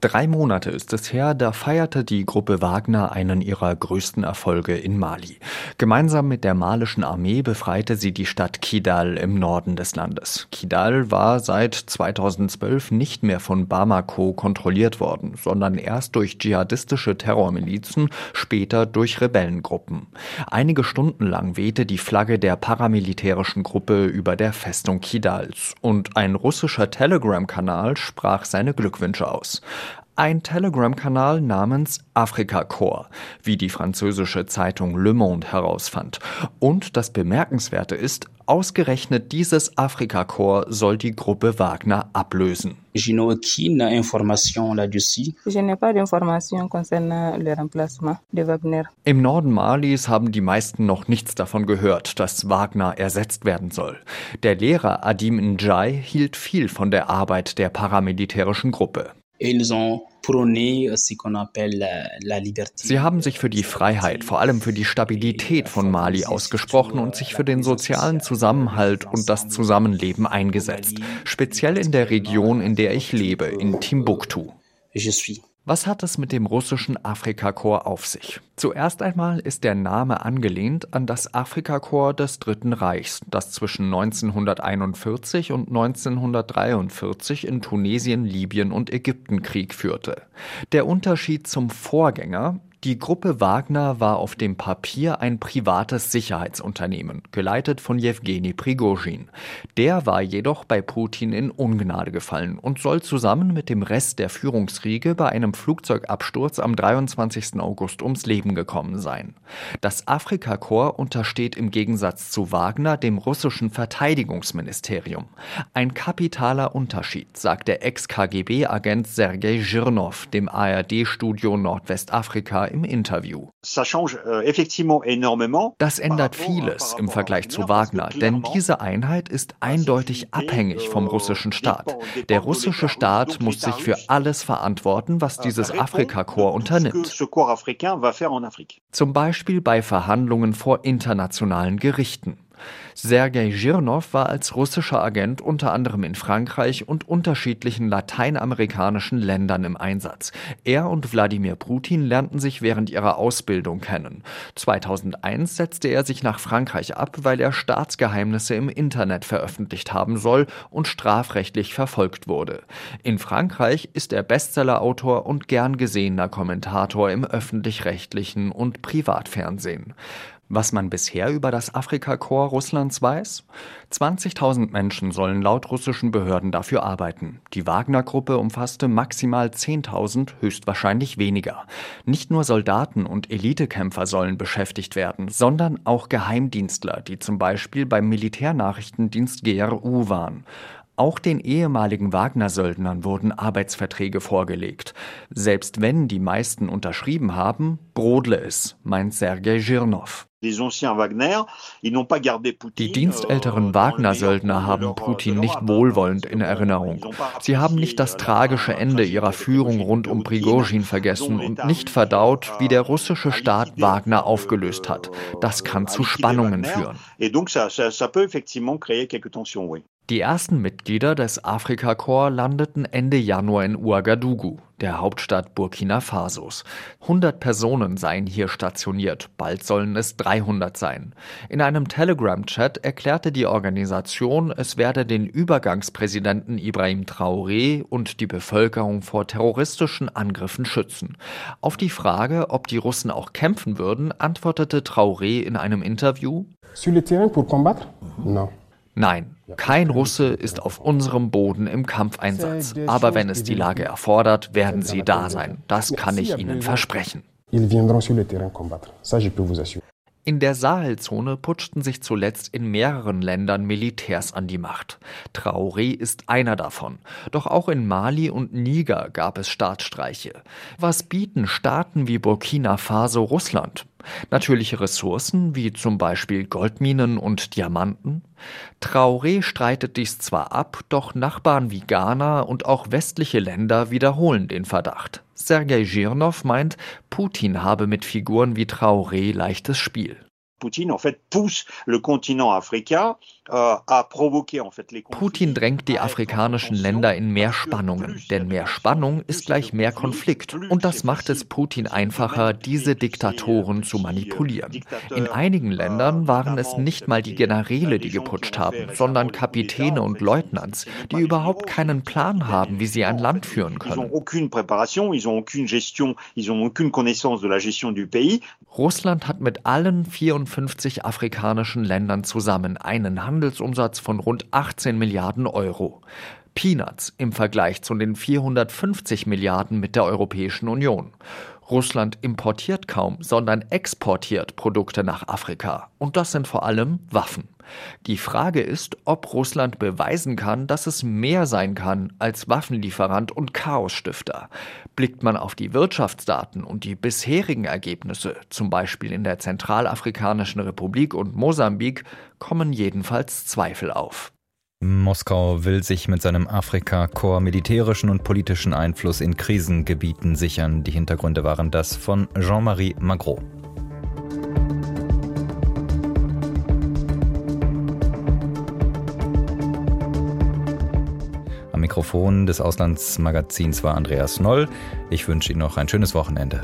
Drei 0.00 0.28
Monate 0.28 0.70
ist 0.70 0.92
es 0.92 1.12
her, 1.12 1.34
da 1.34 1.50
feierte 1.50 2.04
die 2.04 2.24
Gruppe 2.24 2.62
Wagner 2.62 3.10
einen 3.10 3.40
ihrer 3.40 3.74
größten 3.74 4.22
Erfolge 4.22 4.76
in 4.76 4.96
Mali. 4.96 5.40
Gemeinsam 5.76 6.28
mit 6.28 6.44
der 6.44 6.54
malischen 6.54 7.02
Armee 7.02 7.42
befreite 7.42 7.96
sie 7.96 8.12
die 8.12 8.24
Stadt 8.24 8.62
Kidal 8.62 9.16
im 9.16 9.40
Norden 9.40 9.74
des 9.74 9.96
Landes. 9.96 10.46
Kidal 10.52 11.10
war 11.10 11.40
seit 11.40 11.74
2012 11.74 12.92
nicht 12.92 13.24
mehr 13.24 13.40
von 13.40 13.66
Bamako 13.66 14.34
kontrolliert 14.34 15.00
worden, 15.00 15.34
sondern 15.42 15.74
erst 15.74 16.14
durch 16.14 16.38
dschihadistische 16.38 17.18
Terrormilizen, 17.18 18.08
später 18.34 18.86
durch 18.86 19.20
Rebellengruppen. 19.20 20.06
Einige 20.46 20.84
Stunden 20.84 21.26
lang 21.26 21.56
wehte 21.56 21.86
die 21.86 21.98
Flagge 21.98 22.38
der 22.38 22.54
paramilitärischen 22.54 23.64
Gruppe 23.64 24.04
über 24.04 24.36
der 24.36 24.52
Festung 24.52 25.00
Kidals 25.00 25.74
und 25.80 26.16
ein 26.16 26.36
russischer 26.36 26.88
Telegram-Kanal 26.88 27.96
sprach 27.96 28.44
seine 28.44 28.74
Glückwünsche 28.74 29.28
aus 29.28 29.60
ein 30.18 30.42
Telegram-Kanal 30.42 31.40
namens 31.40 32.00
Afrika 32.12 32.64
Corps, 32.64 33.08
wie 33.42 33.56
die 33.56 33.68
französische 33.68 34.46
Zeitung 34.46 34.96
Le 34.96 35.14
Monde 35.14 35.46
herausfand. 35.52 36.18
Und 36.58 36.96
das 36.96 37.12
Bemerkenswerte 37.12 37.94
ist, 37.94 38.26
ausgerechnet 38.46 39.30
dieses 39.30 39.78
Afrika 39.78 40.24
Corps 40.24 40.66
soll 40.68 40.98
die 40.98 41.14
Gruppe 41.14 41.60
Wagner 41.60 42.10
ablösen. 42.14 42.78
Je 42.94 43.12
n'ai 43.12 43.20
aucune 43.20 43.80
information 43.80 44.74
là-dessus. 44.74 45.34
Je 45.46 45.60
n'ai 45.60 45.76
pas 45.76 45.92
d'information 45.92 46.68
concernant 46.68 47.36
le 47.36 47.52
remplacement 47.52 48.18
de 48.32 48.44
Wagner. 48.44 48.84
Im 49.04 49.22
Norden 49.22 49.52
Malis 49.52 50.08
haben 50.08 50.32
die 50.32 50.40
meisten 50.40 50.84
noch 50.84 51.06
nichts 51.06 51.36
davon 51.36 51.66
gehört, 51.66 52.18
dass 52.18 52.48
Wagner 52.48 52.98
ersetzt 52.98 53.44
werden 53.44 53.70
soll. 53.70 53.98
Der 54.42 54.56
Lehrer 54.56 55.06
Adim 55.06 55.36
Njai 55.36 55.92
hielt 55.92 56.36
viel 56.36 56.68
von 56.68 56.90
der 56.90 57.08
Arbeit 57.08 57.58
der 57.58 57.68
paramilitärischen 57.68 58.72
Gruppe. 58.72 59.12
Liberté. 62.40 62.86
Sie 62.86 63.00
haben 63.00 63.22
sich 63.22 63.38
für 63.38 63.48
die 63.48 63.62
Freiheit, 63.62 64.24
vor 64.24 64.40
allem 64.40 64.60
für 64.60 64.72
die 64.72 64.84
Stabilität 64.84 65.68
von 65.68 65.90
Mali 65.90 66.24
ausgesprochen 66.24 66.98
und 66.98 67.16
sich 67.16 67.34
für 67.34 67.44
den 67.44 67.62
sozialen 67.62 68.20
Zusammenhalt 68.20 69.06
und 69.06 69.28
das 69.28 69.48
Zusammenleben 69.48 70.26
eingesetzt, 70.26 70.98
speziell 71.24 71.78
in 71.78 71.92
der 71.92 72.10
Region, 72.10 72.60
in 72.60 72.74
der 72.76 72.94
ich 72.94 73.12
lebe, 73.12 73.46
in 73.46 73.80
Timbuktu. 73.80 74.52
Was 75.68 75.86
hat 75.86 76.02
es 76.02 76.16
mit 76.16 76.32
dem 76.32 76.46
russischen 76.46 76.96
Afrikakorps 77.04 77.84
auf 77.84 78.06
sich? 78.06 78.40
Zuerst 78.56 79.02
einmal 79.02 79.38
ist 79.38 79.64
der 79.64 79.74
Name 79.74 80.24
angelehnt 80.24 80.94
an 80.94 81.04
das 81.04 81.34
Afrikakorps 81.34 82.16
des 82.16 82.38
Dritten 82.38 82.72
Reichs, 82.72 83.20
das 83.26 83.50
zwischen 83.50 83.84
1941 83.84 85.52
und 85.52 85.68
1943 85.68 87.46
in 87.46 87.60
Tunesien, 87.60 88.24
Libyen 88.24 88.72
und 88.72 88.90
Ägypten 88.90 89.42
Krieg 89.42 89.74
führte. 89.74 90.22
Der 90.72 90.86
Unterschied 90.86 91.46
zum 91.46 91.68
Vorgänger 91.68 92.60
die 92.84 92.96
Gruppe 92.96 93.40
Wagner 93.40 93.98
war 93.98 94.18
auf 94.18 94.36
dem 94.36 94.54
Papier 94.54 95.20
ein 95.20 95.40
privates 95.40 96.12
Sicherheitsunternehmen, 96.12 97.22
geleitet 97.32 97.80
von 97.80 97.98
Jewgeni 97.98 98.52
Prigozhin. 98.52 99.30
Der 99.76 100.06
war 100.06 100.22
jedoch 100.22 100.64
bei 100.64 100.80
Putin 100.80 101.32
in 101.32 101.50
Ungnade 101.50 102.12
gefallen 102.12 102.56
und 102.56 102.78
soll 102.78 103.02
zusammen 103.02 103.52
mit 103.52 103.68
dem 103.68 103.82
Rest 103.82 104.20
der 104.20 104.28
Führungsriege 104.28 105.16
bei 105.16 105.28
einem 105.28 105.54
Flugzeugabsturz 105.54 106.60
am 106.60 106.76
23. 106.76 107.58
August 107.58 108.00
ums 108.00 108.26
Leben 108.26 108.54
gekommen 108.54 109.00
sein. 109.00 109.34
Das 109.80 110.06
Afrikakorps 110.06 111.00
untersteht 111.00 111.56
im 111.56 111.72
Gegensatz 111.72 112.30
zu 112.30 112.52
Wagner 112.52 112.96
dem 112.96 113.18
russischen 113.18 113.70
Verteidigungsministerium. 113.70 115.24
Ein 115.74 115.94
kapitaler 115.94 116.76
Unterschied, 116.76 117.36
sagt 117.36 117.66
der 117.66 117.84
Ex-KGB-Agent 117.84 119.08
Sergei 119.08 119.60
Zhirnov 119.60 120.28
dem 120.28 120.48
ARD-Studio 120.48 121.56
Nordwestafrika 121.56 122.67
im 122.70 122.84
Interview. 122.84 123.48
Euh, 123.66 124.52
das 125.78 125.98
ändert 125.98 126.36
vieles 126.36 126.96
im 126.98 127.08
Vergleich 127.08 127.48
zu 127.48 127.68
Wagner, 127.68 128.08
denn 128.08 128.44
diese 128.54 128.80
Einheit 128.80 129.28
ist 129.28 129.54
eindeutig 129.60 130.32
abhängig 130.32 130.88
vom 130.88 131.06
russischen 131.06 131.52
Staat. 131.52 131.96
Der 132.28 132.40
russische 132.40 132.88
Staat 132.88 133.40
muss 133.40 133.60
sich 133.60 133.74
für 133.74 133.96
alles 134.08 134.42
verantworten, 134.42 135.20
was 135.20 135.38
dieses 135.38 135.70
Afrikakorps 135.70 136.54
unternimmt. 136.54 137.06
Zum 138.92 139.12
Beispiel 139.12 139.60
bei 139.60 139.82
Verhandlungen 139.82 140.52
vor 140.54 140.84
internationalen 140.84 141.78
Gerichten. 141.78 142.38
Sergei 142.94 143.50
Girnov 143.50 144.12
war 144.12 144.28
als 144.28 144.56
russischer 144.56 145.02
Agent 145.02 145.40
unter 145.40 145.72
anderem 145.72 146.04
in 146.04 146.14
Frankreich 146.14 146.88
und 146.88 147.08
unterschiedlichen 147.08 147.88
lateinamerikanischen 147.88 149.18
Ländern 149.18 149.64
im 149.64 149.76
Einsatz. 149.76 150.32
Er 150.64 150.88
und 150.88 151.12
Wladimir 151.12 151.56
Putin 151.56 152.04
lernten 152.04 152.38
sich 152.38 152.60
während 152.62 152.90
ihrer 152.90 153.18
Ausbildung 153.18 153.80
kennen. 153.80 154.22
2001 154.56 155.56
setzte 155.56 155.88
er 155.88 156.04
sich 156.04 156.22
nach 156.22 156.40
Frankreich 156.40 156.96
ab, 156.96 157.18
weil 157.22 157.40
er 157.40 157.52
Staatsgeheimnisse 157.52 158.54
im 158.54 158.68
Internet 158.68 159.24
veröffentlicht 159.24 159.92
haben 159.92 160.16
soll 160.16 160.46
und 160.70 160.88
strafrechtlich 160.88 161.74
verfolgt 161.74 162.28
wurde. 162.28 162.62
In 163.02 163.18
Frankreich 163.18 163.90
ist 163.92 164.12
er 164.12 164.22
Bestsellerautor 164.22 165.26
und 165.26 165.48
gern 165.48 165.76
gesehener 165.76 166.28
Kommentator 166.28 167.10
im 167.10 167.24
öffentlich-rechtlichen 167.24 168.50
und 168.50 168.82
Privatfernsehen. 168.82 169.94
Was 170.50 170.72
man 170.72 170.88
bisher 170.88 171.30
über 171.30 171.50
das 171.50 171.74
Afrikakorps 171.74 172.52
Russlands 172.52 173.02
weiß? 173.02 173.44
20.000 173.92 174.70
Menschen 174.70 175.12
sollen 175.12 175.42
laut 175.42 175.70
russischen 175.70 176.10
Behörden 176.10 176.52
dafür 176.52 176.84
arbeiten. 176.84 177.40
Die 177.52 177.66
Wagner-Gruppe 177.66 178.38
umfasste 178.38 178.88
maximal 178.88 179.48
10.000, 179.48 180.34
höchstwahrscheinlich 180.40 181.18
weniger. 181.18 181.66
Nicht 182.06 182.30
nur 182.30 182.44
Soldaten 182.44 183.04
und 183.04 183.30
Elitekämpfer 183.30 184.06
sollen 184.06 184.38
beschäftigt 184.38 184.96
werden, 184.96 185.28
sondern 185.28 185.80
auch 185.84 186.08
Geheimdienstler, 186.08 187.02
die 187.02 187.18
zum 187.18 187.38
Beispiel 187.38 187.84
beim 187.84 188.08
Militärnachrichtendienst 188.08 189.44
GRU 189.44 190.08
waren. 190.08 190.44
Auch 190.98 191.20
den 191.20 191.38
ehemaligen 191.38 192.12
Wagner-Söldnern 192.12 193.04
wurden 193.04 193.30
Arbeitsverträge 193.30 194.20
vorgelegt. 194.20 194.94
Selbst 195.30 195.80
wenn 195.80 196.08
die 196.08 196.18
meisten 196.18 196.68
unterschrieben 196.68 197.36
haben, 197.36 197.78
brodle 197.94 198.40
es, 198.40 198.76
meint 198.82 199.14
Sergei 199.14 199.58
Girnov. 199.58 200.26
Die 200.40 200.52
dienstälteren 202.92 203.68
euh, 203.68 203.74
Wagner-Söldner 203.74 204.66
haben 204.66 204.94
Putin 204.96 205.38
nicht 205.38 205.58
wohlwollend 205.62 206.26
in 206.26 206.40
Erinnerung. 206.40 207.06
Sie 207.40 207.56
haben 207.56 207.76
nicht 207.76 208.00
das 208.00 208.14
euh, 208.14 208.18
tragische 208.18 208.74
Ende 208.74 209.04
ihrer 209.04 209.32
Führung 209.32 209.80
rund 209.80 210.08
um 210.08 210.24
Prigozhin 210.24 210.82
vergessen 210.82 211.38
und 211.38 211.64
nicht 211.64 211.90
verdaut, 211.90 212.52
wie 212.58 212.68
der 212.68 212.82
russische 212.82 213.30
Staat 213.30 213.80
Wagner 213.80 214.26
aufgelöst 214.26 214.88
hat. 214.88 215.12
Das 215.40 215.62
kann 215.62 215.86
zu 215.86 216.02
Spannungen 216.02 216.64
führen. 216.64 216.98
Die 220.10 220.20
ersten 220.20 220.62
Mitglieder 220.62 221.14
des 221.14 221.44
Afrikakorps 221.44 222.34
landeten 222.34 222.86
Ende 222.86 223.18
Januar 223.18 223.66
in 223.66 223.76
Ouagadougou, 223.76 224.56
der 224.80 225.02
Hauptstadt 225.02 225.54
Burkina 225.54 226.00
Fasos. 226.00 226.64
100 227.02 227.38
Personen 227.38 227.98
seien 227.98 228.26
hier 228.26 228.48
stationiert, 228.48 229.28
bald 229.36 229.64
sollen 229.64 229.96
es 229.96 230.16
300 230.16 230.78
sein. 230.78 231.14
In 231.50 231.60
einem 231.60 231.88
Telegram-Chat 231.88 232.78
erklärte 232.78 233.32
die 233.32 233.44
Organisation, 233.44 234.50
es 234.50 234.78
werde 234.78 235.04
den 235.04 235.26
Übergangspräsidenten 235.26 236.56
Ibrahim 236.56 237.02
Traoré 237.02 237.82
und 237.82 238.20
die 238.20 238.26
Bevölkerung 238.26 239.02
vor 239.02 239.26
terroristischen 239.26 240.08
Angriffen 240.08 240.64
schützen. 240.64 241.18
Auf 241.60 241.76
die 241.76 241.90
Frage, 241.90 242.48
ob 242.48 242.66
die 242.66 242.78
Russen 242.78 243.10
auch 243.10 243.34
kämpfen 243.34 243.76
würden, 243.76 244.12
antwortete 244.12 244.78
Traoré 244.78 245.42
in 245.42 245.56
einem 245.56 245.82
Interview: 245.82 246.46
Sur 246.72 246.94
le 246.94 247.04
terrain 247.04 247.30
pour 247.30 247.46
combattre? 247.46 247.88
Non. 248.24 248.48
Nein, 248.98 249.36
kein 249.56 249.90
Russe 249.90 250.26
ist 250.26 250.60
auf 250.60 250.80
unserem 250.80 251.30
Boden 251.30 251.68
im 251.68 251.86
Kampfeinsatz. 251.86 252.74
Aber 252.88 253.14
wenn 253.14 253.30
es 253.30 253.44
die 253.44 253.54
Lage 253.54 253.84
erfordert, 253.84 254.54
werden 254.54 254.82
sie 254.82 255.04
da 255.04 255.30
sein. 255.30 255.58
Das 255.68 255.92
kann 255.94 256.18
ich 256.18 256.36
Ihnen 256.36 256.62
versprechen. 256.62 257.22
In 260.24 260.40
der 260.40 260.54
Sahelzone 260.54 261.36
putschten 261.38 261.80
sich 261.80 262.02
zuletzt 262.02 262.48
in 262.52 262.70
mehreren 262.70 263.22
Ländern 263.22 263.64
Militärs 263.64 264.34
an 264.34 264.46
die 264.46 264.58
Macht. 264.58 264.98
Traoré 265.32 265.96
ist 265.96 266.28
einer 266.28 266.56
davon. 266.56 266.98
Doch 267.30 267.46
auch 267.46 267.68
in 267.70 267.86
Mali 267.86 268.28
und 268.28 268.52
Niger 268.52 269.08
gab 269.10 269.38
es 269.38 269.48
Staatsstreiche. 269.48 270.32
Was 270.76 271.04
bieten 271.04 271.46
Staaten 271.46 272.08
wie 272.08 272.18
Burkina 272.18 272.76
Faso 272.76 273.22
Russland? 273.22 273.86
Natürliche 274.30 274.80
Ressourcen 274.80 275.54
wie 275.54 275.72
zum 275.72 275.98
Beispiel 275.98 276.44
Goldminen 276.44 277.18
und 277.18 277.56
Diamanten? 277.56 278.22
Traoré 278.80 279.42
streitet 279.42 279.96
dies 279.96 280.18
zwar 280.18 280.52
ab, 280.52 280.80
doch 280.88 281.14
Nachbarn 281.14 281.70
wie 281.70 281.80
Ghana 281.80 282.40
und 282.40 282.66
auch 282.66 282.90
westliche 282.90 283.40
Länder 283.40 283.90
wiederholen 283.90 284.48
den 284.48 284.64
Verdacht. 284.64 285.22
Sergei 285.34 285.82
Girnov 285.82 286.44
meint, 286.44 286.76
Putin 287.10 287.62
habe 287.62 287.86
mit 287.86 288.04
Figuren 288.04 288.56
wie 288.56 288.64
Traoré 288.64 289.34
leichtes 289.34 289.78
Spiel. 289.78 290.16
Putin 290.58 290.90
en 290.90 290.98
fait 290.98 291.20
pousse 291.30 291.64
le 291.86 291.98
continent 291.98 292.52
africain 292.52 293.16
Euh, 293.50 293.76
Putin 295.10 295.54
drängt 295.54 295.88
die 295.88 295.98
afrikanischen 295.98 296.76
Länder 296.76 297.14
in 297.14 297.32
mehr 297.32 297.52
Spannungen, 297.52 298.22
denn 298.30 298.48
mehr 298.48 298.66
Spannung 298.66 299.22
ist 299.26 299.46
gleich 299.46 299.72
mehr 299.72 299.92
Konflikt. 299.92 300.54
Und 300.54 300.84
das 300.84 301.02
macht 301.02 301.30
es 301.30 301.44
Putin 301.44 301.86
einfacher, 301.86 302.52
diese 302.52 302.94
Diktatoren 302.94 303.84
zu 303.84 303.98
manipulieren. 303.98 304.84
In 305.14 305.28
einigen 305.28 305.70
Ländern 305.70 306.28
waren 306.28 306.58
es 306.58 306.76
nicht 306.76 307.08
mal 307.08 307.22
die 307.22 307.34
Generäle, 307.34 307.98
die 307.98 308.10
geputscht 308.10 308.58
haben, 308.58 308.90
sondern 308.94 309.32
Kapitäne 309.32 310.02
und 310.02 310.20
Leutnants, 310.20 310.84
die 311.10 311.16
überhaupt 311.16 311.66
keinen 311.66 312.04
Plan 312.04 312.48
haben, 312.48 312.80
wie 312.80 312.86
sie 312.86 313.04
ein 313.06 313.18
Land 313.18 313.46
führen 313.46 313.78
können. 313.78 314.10
Russland 318.76 319.26
hat 319.26 319.40
mit 319.40 319.66
allen 319.66 320.04
54 320.48 321.04
afrikanischen 321.04 321.84
Ländern 321.84 322.24
zusammen 322.24 322.76
einen 322.76 323.24
Handel 323.24 323.48
Handelsumsatz 323.48 323.98
von 324.00 324.18
rund 324.20 324.46
18 324.50 324.98
Milliarden 324.98 325.46
Euro. 325.46 326.02
Peanuts 326.54 327.14
im 327.18 327.32
Vergleich 327.32 327.82
zu 327.82 327.94
den 327.94 328.16
450 328.16 329.26
Milliarden 329.26 329.78
mit 329.78 329.94
der 329.94 330.04
Europäischen 330.04 330.68
Union. 330.68 331.12
Russland 331.70 332.18
importiert 332.22 332.88
kaum, 332.88 333.18
sondern 333.20 333.62
exportiert 333.70 334.56
Produkte 334.56 335.04
nach 335.04 335.28
Afrika. 335.28 335.90
Und 335.98 336.16
das 336.16 336.32
sind 336.32 336.48
vor 336.48 336.64
allem 336.64 336.98
Waffen. 337.10 337.48
Die 338.06 338.16
Frage 338.16 338.60
ist, 338.60 338.96
ob 339.04 339.32
Russland 339.32 339.78
beweisen 339.78 340.36
kann, 340.36 340.66
dass 340.66 340.86
es 340.86 341.02
mehr 341.02 341.46
sein 341.46 341.74
kann 341.74 342.12
als 342.18 342.48
Waffenlieferant 342.48 343.32
und 343.32 343.54
Chaosstifter. 343.54 344.48
Blickt 344.96 345.22
man 345.22 345.36
auf 345.36 345.54
die 345.54 345.74
Wirtschaftsdaten 345.74 346.64
und 346.64 346.84
die 346.84 346.94
bisherigen 346.94 347.64
Ergebnisse, 347.64 348.36
zum 348.50 348.70
Beispiel 348.70 349.12
in 349.12 349.24
der 349.24 349.38
Zentralafrikanischen 349.38 350.60
Republik 350.60 351.14
und 351.14 351.36
Mosambik, 351.36 352.04
kommen 352.38 352.72
jedenfalls 352.72 353.46
Zweifel 353.46 353.90
auf. 353.90 354.32
Moskau 354.80 355.64
will 355.64 355.82
sich 355.82 356.06
mit 356.06 356.22
seinem 356.22 356.46
Afrika-Korps 356.46 357.42
militärischen 357.42 358.10
und 358.10 358.22
politischen 358.22 358.72
Einfluss 358.72 359.20
in 359.20 359.36
Krisengebieten 359.36 360.36
sichern. 360.36 360.84
Die 360.84 360.92
Hintergründe 360.92 361.42
waren 361.42 361.72
das 361.72 361.96
von 361.96 362.28
Jean-Marie 362.38 362.94
Magro. 363.00 363.42
Am 371.78 371.82
Mikrofon 371.82 372.44
des 372.46 372.60
Auslandsmagazins 372.60 373.84
war 373.84 373.94
Andreas 373.94 374.40
Noll. 374.40 374.68
Ich 375.10 375.28
wünsche 375.28 375.52
Ihnen 375.52 375.60
noch 375.60 375.76
ein 375.76 375.86
schönes 375.86 376.12
Wochenende. 376.12 376.62